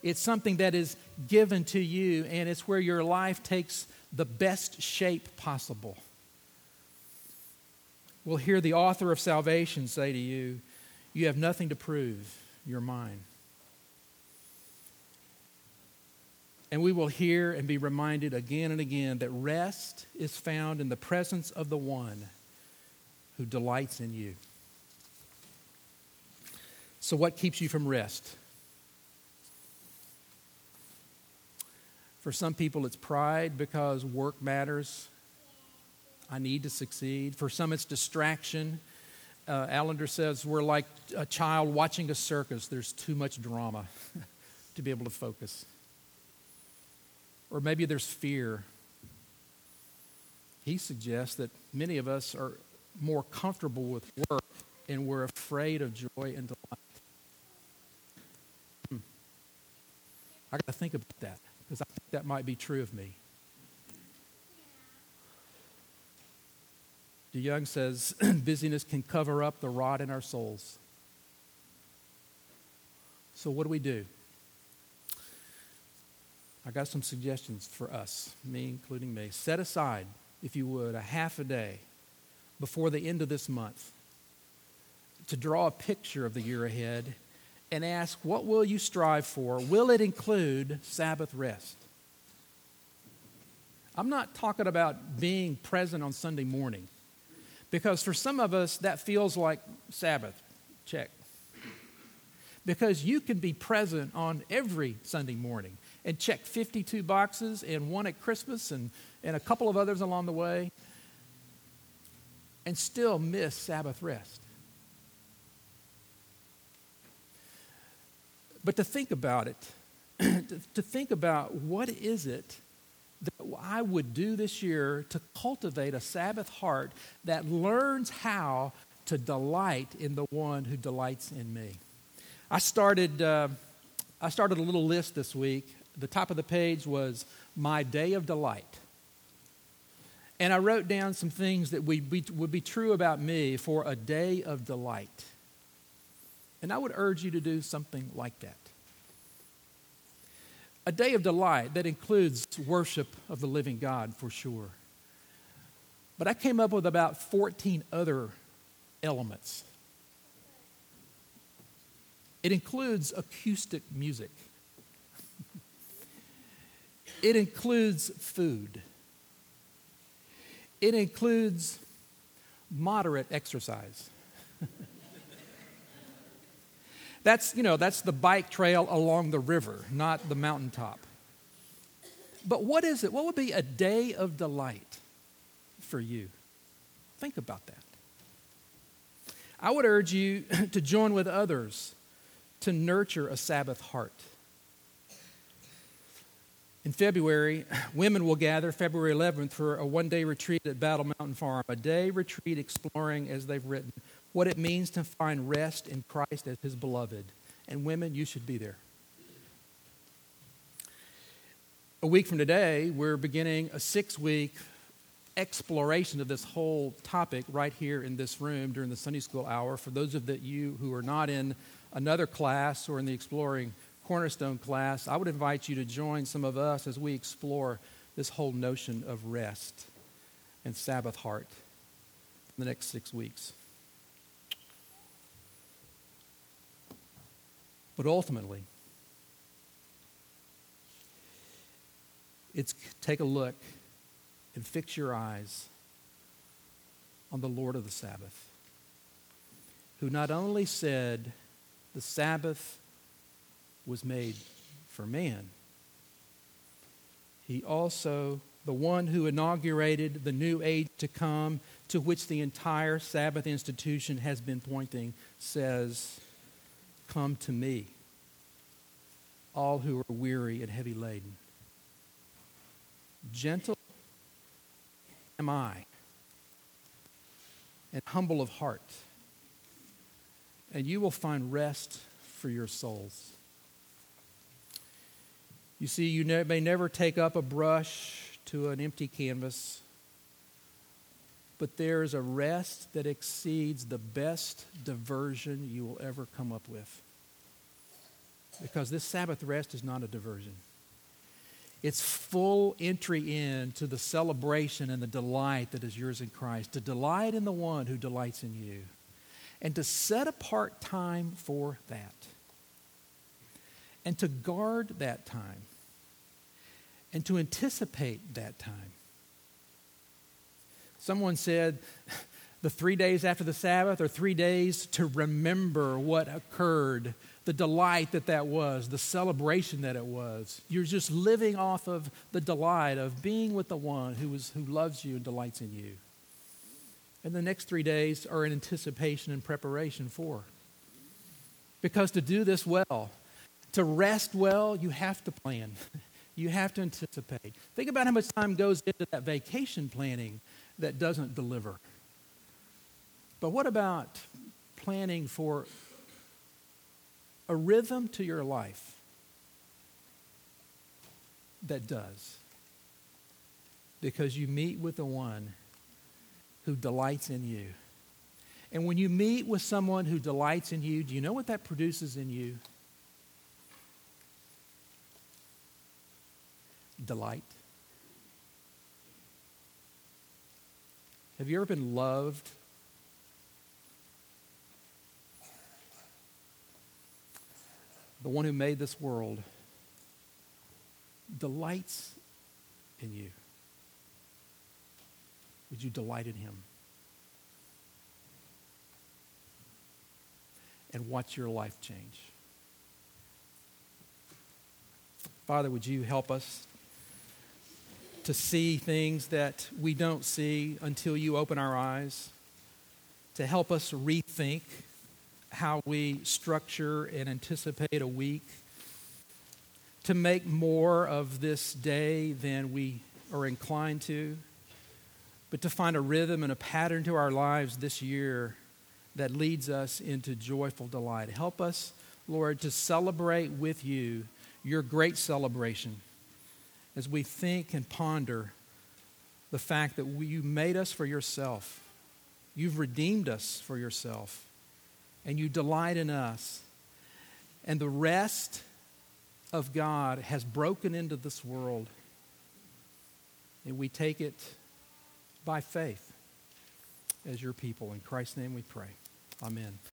It's 0.02 0.20
something 0.20 0.58
that 0.58 0.74
is 0.74 0.96
given 1.28 1.64
to 1.66 1.80
you, 1.80 2.26
and 2.26 2.50
it's 2.50 2.68
where 2.68 2.80
your 2.80 3.04
life 3.04 3.44
takes 3.44 3.86
the 4.12 4.26
best 4.26 4.82
shape 4.82 5.36
possible. 5.38 5.96
We'll 8.24 8.38
hear 8.38 8.62
the 8.62 8.74
author 8.74 9.12
of 9.12 9.20
salvation 9.20 9.88
say 9.88 10.12
to 10.12 10.18
you, 10.18 10.62
You 11.14 11.28
have 11.28 11.38
nothing 11.38 11.70
to 11.70 11.76
prove, 11.76 12.38
you're 12.66 12.82
mine. 12.82 13.24
And 16.72 16.82
we 16.82 16.94
will 16.94 17.08
hear 17.08 17.52
and 17.52 17.68
be 17.68 17.78
reminded 17.78 18.34
again 18.34 18.72
and 18.72 18.80
again 18.80 19.18
that 19.18 19.30
rest 19.30 20.06
is 20.18 20.38
found 20.38 20.80
in 20.80 20.88
the 20.88 20.96
presence 20.96 21.52
of 21.52 21.70
the 21.70 21.78
one 21.78 22.30
who 23.38 23.46
delights 23.46 24.00
in 24.00 24.14
you. 24.14 24.36
So, 27.02 27.18
what 27.18 27.36
keeps 27.36 27.60
you 27.60 27.68
from 27.68 27.88
rest? 27.88 28.38
For 32.22 32.32
some 32.32 32.54
people, 32.54 32.86
it's 32.86 32.96
pride 32.96 33.58
because 33.58 34.06
work 34.06 34.42
matters. 34.42 35.10
I 36.32 36.40
need 36.40 36.64
to 36.64 36.70
succeed. 36.70 37.36
For 37.36 37.50
some, 37.50 37.74
it's 37.74 37.84
distraction. 37.84 38.80
Uh, 39.48 39.68
Allender 39.70 40.08
says 40.08 40.46
we're 40.46 40.64
like 40.64 40.86
a 41.18 41.26
child 41.26 41.74
watching 41.74 42.10
a 42.10 42.16
circus. 42.16 42.68
There's 42.68 42.94
too 42.94 43.16
much 43.16 43.42
drama 43.42 43.86
to 44.76 44.82
be 44.82 44.92
able 44.92 45.04
to 45.04 45.12
focus. 45.12 45.66
Or 47.50 47.60
maybe 47.60 47.84
there's 47.84 48.06
fear. 48.06 48.64
He 50.64 50.78
suggests 50.78 51.36
that 51.36 51.52
many 51.74 51.98
of 51.98 52.08
us 52.08 52.34
are 52.34 52.54
more 53.02 53.24
comfortable 53.24 53.84
with 53.84 54.10
work 54.30 54.44
and 54.88 55.06
we're 55.06 55.24
afraid 55.24 55.82
of 55.82 55.94
joy 55.94 56.08
and 56.18 56.48
delight. 56.48 56.80
Hmm. 58.90 58.98
I 60.52 60.58
got 60.58 60.68
to 60.68 60.74
think 60.74 60.94
about 60.94 61.20
that 61.20 61.40
because 61.60 61.82
I 61.82 61.86
think 61.86 62.12
that 62.12 62.26
might 62.26 62.46
be 62.46 62.56
true 62.56 62.82
of 62.82 62.94
me. 62.94 63.18
DeYoung 67.34 67.68
says 67.68 68.14
busyness 68.44 68.84
can 68.84 69.04
cover 69.04 69.42
up 69.44 69.60
the 69.60 69.70
rot 69.70 70.02
in 70.02 70.10
our 70.10 70.22
souls. 70.22 70.78
So, 73.34 73.50
what 73.50 73.64
do 73.64 73.70
we 73.70 73.80
do? 73.80 74.06
I 76.66 76.72
got 76.72 76.88
some 76.88 77.02
suggestions 77.02 77.68
for 77.72 77.92
us, 77.92 78.36
me 78.46 78.70
including 78.70 79.14
me. 79.14 79.30
Set 79.32 79.60
aside, 79.60 80.06
if 80.44 80.56
you 80.56 80.68
would, 80.68 80.94
a 80.94 81.02
half 81.02 81.40
a 81.40 81.44
day 81.44 81.80
before 82.60 82.90
the 82.90 83.08
end 83.08 83.22
of 83.22 83.30
this 83.30 83.50
month 83.50 83.92
to 85.28 85.38
draw 85.38 85.68
a 85.68 85.72
picture 85.72 86.26
of 86.26 86.34
the 86.34 86.42
year 86.42 86.66
ahead 86.66 87.16
and 87.72 87.86
ask, 87.86 88.20
what 88.22 88.46
will 88.46 88.64
you 88.64 88.78
strive 88.78 89.26
for? 89.26 89.60
Will 89.60 89.90
it 89.90 90.02
include 90.02 90.80
Sabbath 90.84 91.34
rest? 91.34 91.78
I'm 93.96 94.10
not 94.10 94.36
talking 94.36 94.68
about 94.68 95.20
being 95.20 95.56
present 95.58 96.04
on 96.04 96.12
Sunday 96.12 96.44
morning, 96.44 96.88
because 97.72 98.04
for 98.04 98.14
some 98.14 98.40
of 98.40 98.54
us, 98.54 98.78
that 98.78 99.00
feels 99.00 99.36
like 99.36 99.62
Sabbath. 99.90 100.40
Check. 100.86 101.10
Because 102.66 103.04
you 103.04 103.22
can 103.22 103.40
be 103.40 103.54
present 103.54 104.14
on 104.14 104.44
every 104.50 104.98
Sunday 105.04 105.36
morning 105.36 105.78
and 106.06 106.20
check 106.20 106.46
52 106.46 107.02
boxes 107.02 107.64
and 107.64 107.90
one 107.90 108.06
at 108.06 108.22
Christmas 108.22 108.72
and, 108.72 108.92
and 109.24 109.36
a 109.36 109.40
couple 109.40 109.68
of 109.70 109.78
others 109.78 110.02
along 110.02 110.28
the 110.28 110.32
way 110.32 110.72
and 112.66 112.78
still 112.78 113.18
miss 113.18 113.56
Sabbath 113.56 114.02
rest. 114.04 114.42
But 118.64 118.76
to 118.76 118.84
think 118.84 119.12
about 119.12 119.48
it, 119.48 119.72
to, 120.74 120.82
think 120.82 121.10
about 121.10 121.56
what 121.56 121.90
is 121.90 122.28
it 122.28 122.58
that 123.22 123.58
I 123.62 123.82
would 123.82 124.14
do 124.14 124.36
this 124.36 124.64
year 124.64 125.06
to 125.10 125.22
cultivate 125.40 125.94
a 125.94 126.00
Sabbath 126.00 126.50
heart 126.50 126.92
that 127.26 127.46
learns 127.46 128.10
how 128.10 128.74
to 129.06 129.18
delight 129.18 129.90
in 130.00 130.16
the 130.16 130.26
one 130.30 130.66
who 130.66 130.78
delights 130.78 131.32
in 131.32 131.54
me. 131.54 131.78
I 132.50 132.60
started, 132.60 133.22
uh, 133.22 133.50
I 134.22 134.30
started 134.30 134.58
a 134.58 134.62
little 134.62 134.86
list 134.86 135.16
this 135.16 135.36
week. 135.36 135.76
The 135.98 136.08
top 136.08 136.32
of 136.32 136.38
the 136.38 136.44
page 136.44 136.88
was 136.88 137.26
my 137.56 137.84
day 137.84 138.14
of 138.14 138.26
delight. 138.26 138.80
And 140.40 140.52
I 140.52 140.58
wrote 140.58 140.88
down 140.88 141.14
some 141.14 141.30
things 141.30 141.72
that 141.72 141.84
would 141.84 142.10
be, 142.10 142.24
would 142.34 142.52
be 142.52 142.62
true 142.62 142.94
about 142.94 143.22
me 143.22 143.58
for 143.58 143.84
a 143.86 143.96
day 143.96 144.42
of 144.42 144.66
delight. 144.66 145.26
And 146.62 146.74
I 146.74 146.78
would 146.78 146.92
urge 146.96 147.24
you 147.24 147.32
to 147.32 147.42
do 147.42 147.62
something 147.62 148.10
like 148.16 148.40
that. 148.40 148.61
A 150.86 150.92
day 150.92 151.14
of 151.14 151.22
delight 151.22 151.76
that 151.76 151.86
includes 151.86 152.48
worship 152.66 153.16
of 153.30 153.40
the 153.40 153.48
living 153.48 153.78
God 153.78 154.16
for 154.16 154.30
sure. 154.30 154.70
But 156.18 156.28
I 156.28 156.34
came 156.34 156.60
up 156.60 156.72
with 156.72 156.86
about 156.86 157.22
14 157.22 157.84
other 157.92 158.30
elements. 159.04 159.64
It 162.44 162.52
includes 162.52 163.14
acoustic 163.16 163.84
music. 163.92 164.32
it 167.22 167.36
includes 167.36 168.10
food. 168.20 168.82
It 170.80 170.96
includes 170.96 171.78
moderate 172.72 173.28
exercise. 173.32 174.10
That's, 177.24 177.56
you 177.56 177.64
know, 177.64 177.78
that's 177.78 178.02
the 178.02 178.12
bike 178.12 178.50
trail 178.50 178.88
along 178.90 179.32
the 179.32 179.40
river, 179.40 179.86
not 179.92 180.28
the 180.28 180.36
mountaintop. 180.36 181.00
But 182.48 182.64
what 182.64 182.84
is 182.84 183.04
it? 183.04 183.14
What 183.14 183.26
would 183.26 183.36
be 183.36 183.52
a 183.52 183.62
day 183.62 184.14
of 184.14 184.38
delight 184.38 184.98
for 185.80 186.00
you? 186.00 186.30
Think 187.20 187.38
about 187.38 187.68
that. 187.68 187.84
I 189.60 189.70
would 189.70 189.86
urge 189.86 190.12
you 190.12 190.42
to 190.72 190.82
join 190.82 191.14
with 191.14 191.28
others 191.28 191.94
to 192.62 192.74
nurture 192.74 193.28
a 193.28 193.38
Sabbath 193.38 193.82
heart. 193.82 194.14
In 196.84 196.92
February, 196.92 197.66
women 197.94 198.26
will 198.26 198.36
gather 198.36 198.72
February 198.72 199.14
11th 199.14 199.52
for 199.52 199.76
a 199.76 199.86
one 199.86 200.10
day 200.10 200.24
retreat 200.24 200.62
at 200.66 200.80
Battle 200.80 201.06
Mountain 201.20 201.36
Farm, 201.36 201.64
a 201.70 201.76
day 201.76 202.10
retreat 202.10 202.58
exploring, 202.58 203.30
as 203.30 203.46
they've 203.46 203.66
written, 203.66 203.94
what 204.34 204.48
it 204.48 204.58
means 204.58 204.90
to 204.92 205.04
find 205.04 205.50
rest 205.50 205.88
in 205.88 206.04
Christ 206.08 206.48
as 206.48 206.58
his 206.62 206.76
beloved. 206.76 207.26
And 207.68 207.84
women, 207.84 208.16
you 208.16 208.26
should 208.26 208.46
be 208.46 208.58
there. 208.58 208.78
A 212.04 212.08
week 212.08 212.28
from 212.28 212.38
today, 212.38 212.90
we're 212.90 213.18
beginning 213.18 213.70
a 213.74 213.80
six 213.80 214.18
week 214.18 214.56
exploration 215.38 216.20
of 216.20 216.28
this 216.28 216.44
whole 216.44 216.94
topic 217.04 217.46
right 217.52 217.74
here 217.80 218.04
in 218.04 218.18
this 218.18 218.42
room 218.42 218.74
during 218.74 218.90
the 218.90 218.96
Sunday 218.96 219.20
school 219.20 219.46
hour. 219.46 219.78
For 219.78 219.92
those 219.92 220.16
of 220.16 220.30
you 220.44 220.78
who 220.82 220.94
are 220.94 221.02
not 221.02 221.30
in 221.30 221.56
another 221.94 222.28
class 222.28 222.90
or 222.90 223.00
in 223.00 223.06
the 223.06 223.14
Exploring 223.14 223.74
Cornerstone 224.06 224.58
class, 224.58 225.08
I 225.08 225.16
would 225.16 225.28
invite 225.28 225.70
you 225.70 225.76
to 225.76 225.86
join 225.86 226.26
some 226.26 226.44
of 226.44 226.58
us 226.58 226.88
as 226.88 227.00
we 227.00 227.14
explore 227.14 227.80
this 228.16 228.30
whole 228.30 228.52
notion 228.52 229.04
of 229.08 229.26
rest 229.26 229.86
and 230.66 230.76
Sabbath 230.76 231.16
heart 231.16 231.48
in 232.58 232.64
the 232.64 232.66
next 232.66 232.88
six 232.88 233.14
weeks. 233.14 233.54
But 238.02 238.10
ultimately, 238.10 238.64
it's 242.56 242.74
take 243.00 243.20
a 243.20 243.24
look 243.24 243.54
and 244.56 244.66
fix 244.66 244.98
your 244.98 245.14
eyes 245.14 245.70
on 247.32 247.42
the 247.42 247.48
Lord 247.48 247.76
of 247.76 247.86
the 247.86 247.92
Sabbath, 247.92 248.50
who 250.00 250.10
not 250.10 250.32
only 250.32 250.66
said 250.66 251.32
the 251.94 252.02
Sabbath 252.02 252.80
was 253.86 254.04
made 254.04 254.36
for 254.88 255.06
man, 255.06 255.52
he 257.46 257.64
also, 257.64 258.42
the 258.66 258.74
one 258.74 259.06
who 259.06 259.28
inaugurated 259.28 260.24
the 260.24 260.32
new 260.32 260.64
age 260.64 260.88
to 260.98 261.08
come, 261.08 261.60
to 261.90 262.02
which 262.02 262.26
the 262.26 262.40
entire 262.40 262.98
Sabbath 262.98 263.46
institution 263.46 264.18
has 264.18 264.42
been 264.42 264.60
pointing, 264.60 265.14
says, 265.38 266.20
Come 267.14 267.36
to 267.42 267.52
me, 267.52 267.88
all 269.54 269.80
who 269.80 270.00
are 270.00 270.06
weary 270.08 270.62
and 270.62 270.72
heavy 270.72 270.94
laden. 270.94 271.36
Gentle 273.34 273.78
am 275.38 275.50
I, 275.50 275.86
and 277.92 278.02
humble 278.08 278.42
of 278.42 278.48
heart, 278.48 278.94
and 280.74 280.88
you 280.88 281.02
will 281.02 281.12
find 281.12 281.52
rest 281.52 282.00
for 282.38 282.48
your 282.48 282.68
souls. 282.68 283.32
You 285.80 285.88
see, 285.88 286.08
you 286.08 286.24
may 286.46 286.62
never 286.62 286.88
take 286.88 287.18
up 287.18 287.36
a 287.36 287.42
brush 287.42 288.40
to 288.46 288.70
an 288.70 288.80
empty 288.80 289.10
canvas, 289.10 289.82
but 291.62 291.78
there 291.78 292.02
is 292.02 292.16
a 292.16 292.22
rest 292.22 292.92
that 292.94 293.06
exceeds 293.06 293.86
the 293.86 294.00
best 294.00 294.66
diversion 294.84 295.70
you 295.72 295.86
will 295.86 296.02
ever 296.02 296.28
come 296.36 296.52
up 296.52 296.68
with. 296.68 297.04
Because 298.64 298.90
this 298.90 299.04
Sabbath 299.04 299.44
rest 299.44 299.76
is 299.76 299.84
not 299.84 300.02
a 300.02 300.08
diversion. 300.08 300.56
It's 301.84 302.02
full 302.02 302.76
entry 302.80 303.38
into 303.38 303.86
the 303.86 304.00
celebration 304.00 304.90
and 304.90 305.04
the 305.04 305.08
delight 305.08 305.70
that 305.74 305.84
is 305.84 305.96
yours 305.96 306.20
in 306.20 306.32
Christ, 306.32 306.72
to 306.72 306.82
delight 306.82 307.36
in 307.36 307.46
the 307.46 307.52
one 307.52 307.86
who 307.86 307.96
delights 307.96 308.42
in 308.42 308.56
you, 308.56 308.82
and 309.62 309.76
to 309.76 309.84
set 309.84 310.28
apart 310.28 310.82
time 310.82 311.34
for 311.36 311.78
that, 311.90 312.16
and 314.04 314.18
to 314.18 314.28
guard 314.28 314.96
that 314.98 315.28
time, 315.28 315.62
and 317.14 317.24
to 317.28 317.38
anticipate 317.38 318.34
that 318.34 318.58
time. 318.58 318.94
Someone 321.02 321.36
said, 321.36 321.80
the 322.62 322.70
three 322.70 322.96
days 322.96 323.26
after 323.26 323.44
the 323.44 323.54
Sabbath 323.54 324.00
are 324.02 324.08
three 324.08 324.36
days 324.36 324.86
to 324.88 325.08
remember 325.08 325.98
what 325.98 326.28
occurred 326.28 327.16
the 327.46 327.54
delight 327.54 328.12
that 328.12 328.28
that 328.28 328.46
was, 328.46 328.88
the 328.88 329.00
celebration 329.00 329.82
that 329.82 329.96
it 329.96 330.06
was. 330.06 330.62
You're 330.70 330.84
just 330.84 331.10
living 331.10 331.56
off 331.56 331.88
of 331.88 332.12
the 332.34 332.40
delight 332.40 333.00
of 333.00 333.24
being 333.24 333.56
with 333.56 333.68
the 333.68 333.78
one 333.78 334.14
who, 334.14 334.32
is, 334.36 334.52
who 334.52 334.64
loves 334.64 335.04
you 335.04 335.16
and 335.16 335.24
delights 335.24 335.60
in 335.62 335.74
you. 335.74 335.98
And 337.24 337.34
the 337.34 337.42
next 337.42 337.66
three 337.66 337.82
days 337.82 338.28
are 338.28 338.46
in 338.46 338.52
anticipation 338.52 339.34
and 339.34 339.44
preparation 339.44 340.08
for. 340.08 340.44
Because 341.82 342.12
to 342.12 342.22
do 342.22 342.44
this 342.44 342.64
well, 342.64 343.10
to 343.72 343.84
rest 343.84 344.36
well, 344.36 344.76
you 344.76 344.90
have 344.90 345.24
to 345.24 345.32
plan. 345.32 345.72
You 346.34 346.50
have 346.50 346.74
to 346.76 346.82
anticipate. 346.82 347.56
Think 347.76 347.90
about 347.90 348.06
how 348.06 348.12
much 348.14 348.30
time 348.30 348.56
goes 348.56 348.82
into 348.88 349.06
that 349.12 349.24
vacation 349.24 349.90
planning 349.90 350.40
that 350.82 351.00
doesn't 351.00 351.36
deliver. 351.36 351.80
But 353.40 353.50
what 353.50 353.66
about 353.66 354.20
planning 354.76 355.28
for 355.28 355.66
a 357.52 357.56
rhythm 357.56 358.08
to 358.08 358.24
your 358.24 358.44
life 358.44 358.96
that 361.64 361.88
does. 361.88 362.38
Because 364.00 364.38
you 364.38 364.48
meet 364.48 364.80
with 364.80 364.96
the 364.96 365.06
one 365.06 365.54
who 366.66 366.76
delights 366.76 367.30
in 367.30 367.48
you. 367.48 367.68
And 368.72 368.86
when 368.86 368.98
you 368.98 369.10
meet 369.10 369.46
with 369.46 369.62
someone 369.62 370.06
who 370.06 370.18
delights 370.18 370.72
in 370.72 370.82
you, 370.82 371.04
do 371.04 371.14
you 371.14 371.22
know 371.22 371.34
what 371.34 371.48
that 371.48 371.64
produces 371.64 372.16
in 372.16 372.30
you? 372.30 372.58
Delight. 377.04 377.44
Have 381.42 381.50
you 381.50 381.56
ever 381.56 381.66
been 381.66 381.96
loved 381.96 382.48
the 388.22 388.30
one 388.30 388.46
who 388.46 388.54
made 388.54 388.78
this 388.78 389.02
world, 389.02 389.40
delights 391.36 392.14
in 393.00 393.12
you. 393.12 393.32
Would 395.72 395.84
you 395.84 395.90
delight 395.90 396.28
in 396.28 396.36
him? 396.36 396.62
And 400.94 401.10
watch 401.10 401.36
your 401.36 401.50
life 401.50 401.82
change. 401.82 402.20
Father, 405.48 405.72
would 405.72 405.88
you 405.88 406.04
help 406.04 406.30
us 406.30 406.68
to 408.24 408.34
see 408.34 408.78
things 408.78 409.28
that 409.28 409.68
we 409.80 409.94
don't 409.94 410.24
see 410.24 410.78
until 410.82 411.18
you 411.18 411.38
open 411.38 411.58
our 411.58 411.76
eyes, 411.76 412.30
to 413.36 413.48
help 413.48 413.72
us 413.72 413.92
rethink 413.92 414.62
how 415.52 415.82
we 415.86 416.20
structure 416.24 417.06
and 417.06 417.28
anticipate 417.28 418.02
a 418.02 418.08
week, 418.08 418.48
to 420.04 420.14
make 420.14 420.46
more 420.46 421.08
of 421.08 421.42
this 421.42 421.74
day 421.74 422.34
than 422.34 422.74
we 422.74 423.02
are 423.34 423.46
inclined 423.46 424.02
to, 424.02 424.38
but 425.50 425.62
to 425.62 425.70
find 425.70 425.96
a 425.96 426.02
rhythm 426.02 426.44
and 426.44 426.52
a 426.52 426.56
pattern 426.56 427.04
to 427.04 427.16
our 427.16 427.32
lives 427.32 427.78
this 427.78 428.02
year 428.02 428.56
that 429.16 429.32
leads 429.32 429.70
us 429.70 430.00
into 430.00 430.36
joyful 430.36 430.88
delight. 430.88 431.30
Help 431.30 431.60
us, 431.60 431.92
Lord, 432.28 432.62
to 432.62 432.72
celebrate 432.72 433.52
with 433.52 433.84
you 433.84 434.26
your 434.64 434.82
great 434.82 435.18
celebration 435.18 435.98
as 436.96 437.08
we 437.08 437.24
think 437.24 437.74
and 437.74 437.88
ponder 437.88 438.54
the 439.52 439.60
fact 439.60 439.98
that 439.98 440.06
we, 440.06 440.26
you 440.26 440.44
made 440.44 440.78
us 440.78 440.92
for 440.92 441.06
yourself. 441.06 441.82
You've 442.56 442.80
redeemed 442.80 443.30
us 443.30 443.62
for 443.64 443.78
yourself 443.78 444.46
and 445.26 445.40
you 445.40 445.50
delight 445.50 445.98
in 445.98 446.10
us. 446.10 446.62
And 447.66 447.80
the 447.80 447.90
rest 447.90 448.62
of 449.54 449.74
God 449.74 450.20
has 450.20 450.44
broken 450.44 450.96
into 450.96 451.16
this 451.16 451.44
world. 451.46 451.88
And 453.66 453.78
we 453.78 453.90
take 453.90 454.22
it 454.22 454.40
by 455.46 455.62
faith 455.62 456.12
as 457.30 457.42
your 457.42 457.54
people. 457.54 457.94
In 457.94 458.00
Christ's 458.00 458.38
name 458.38 458.54
we 458.54 458.62
pray. 458.64 458.88
Amen. 459.44 459.91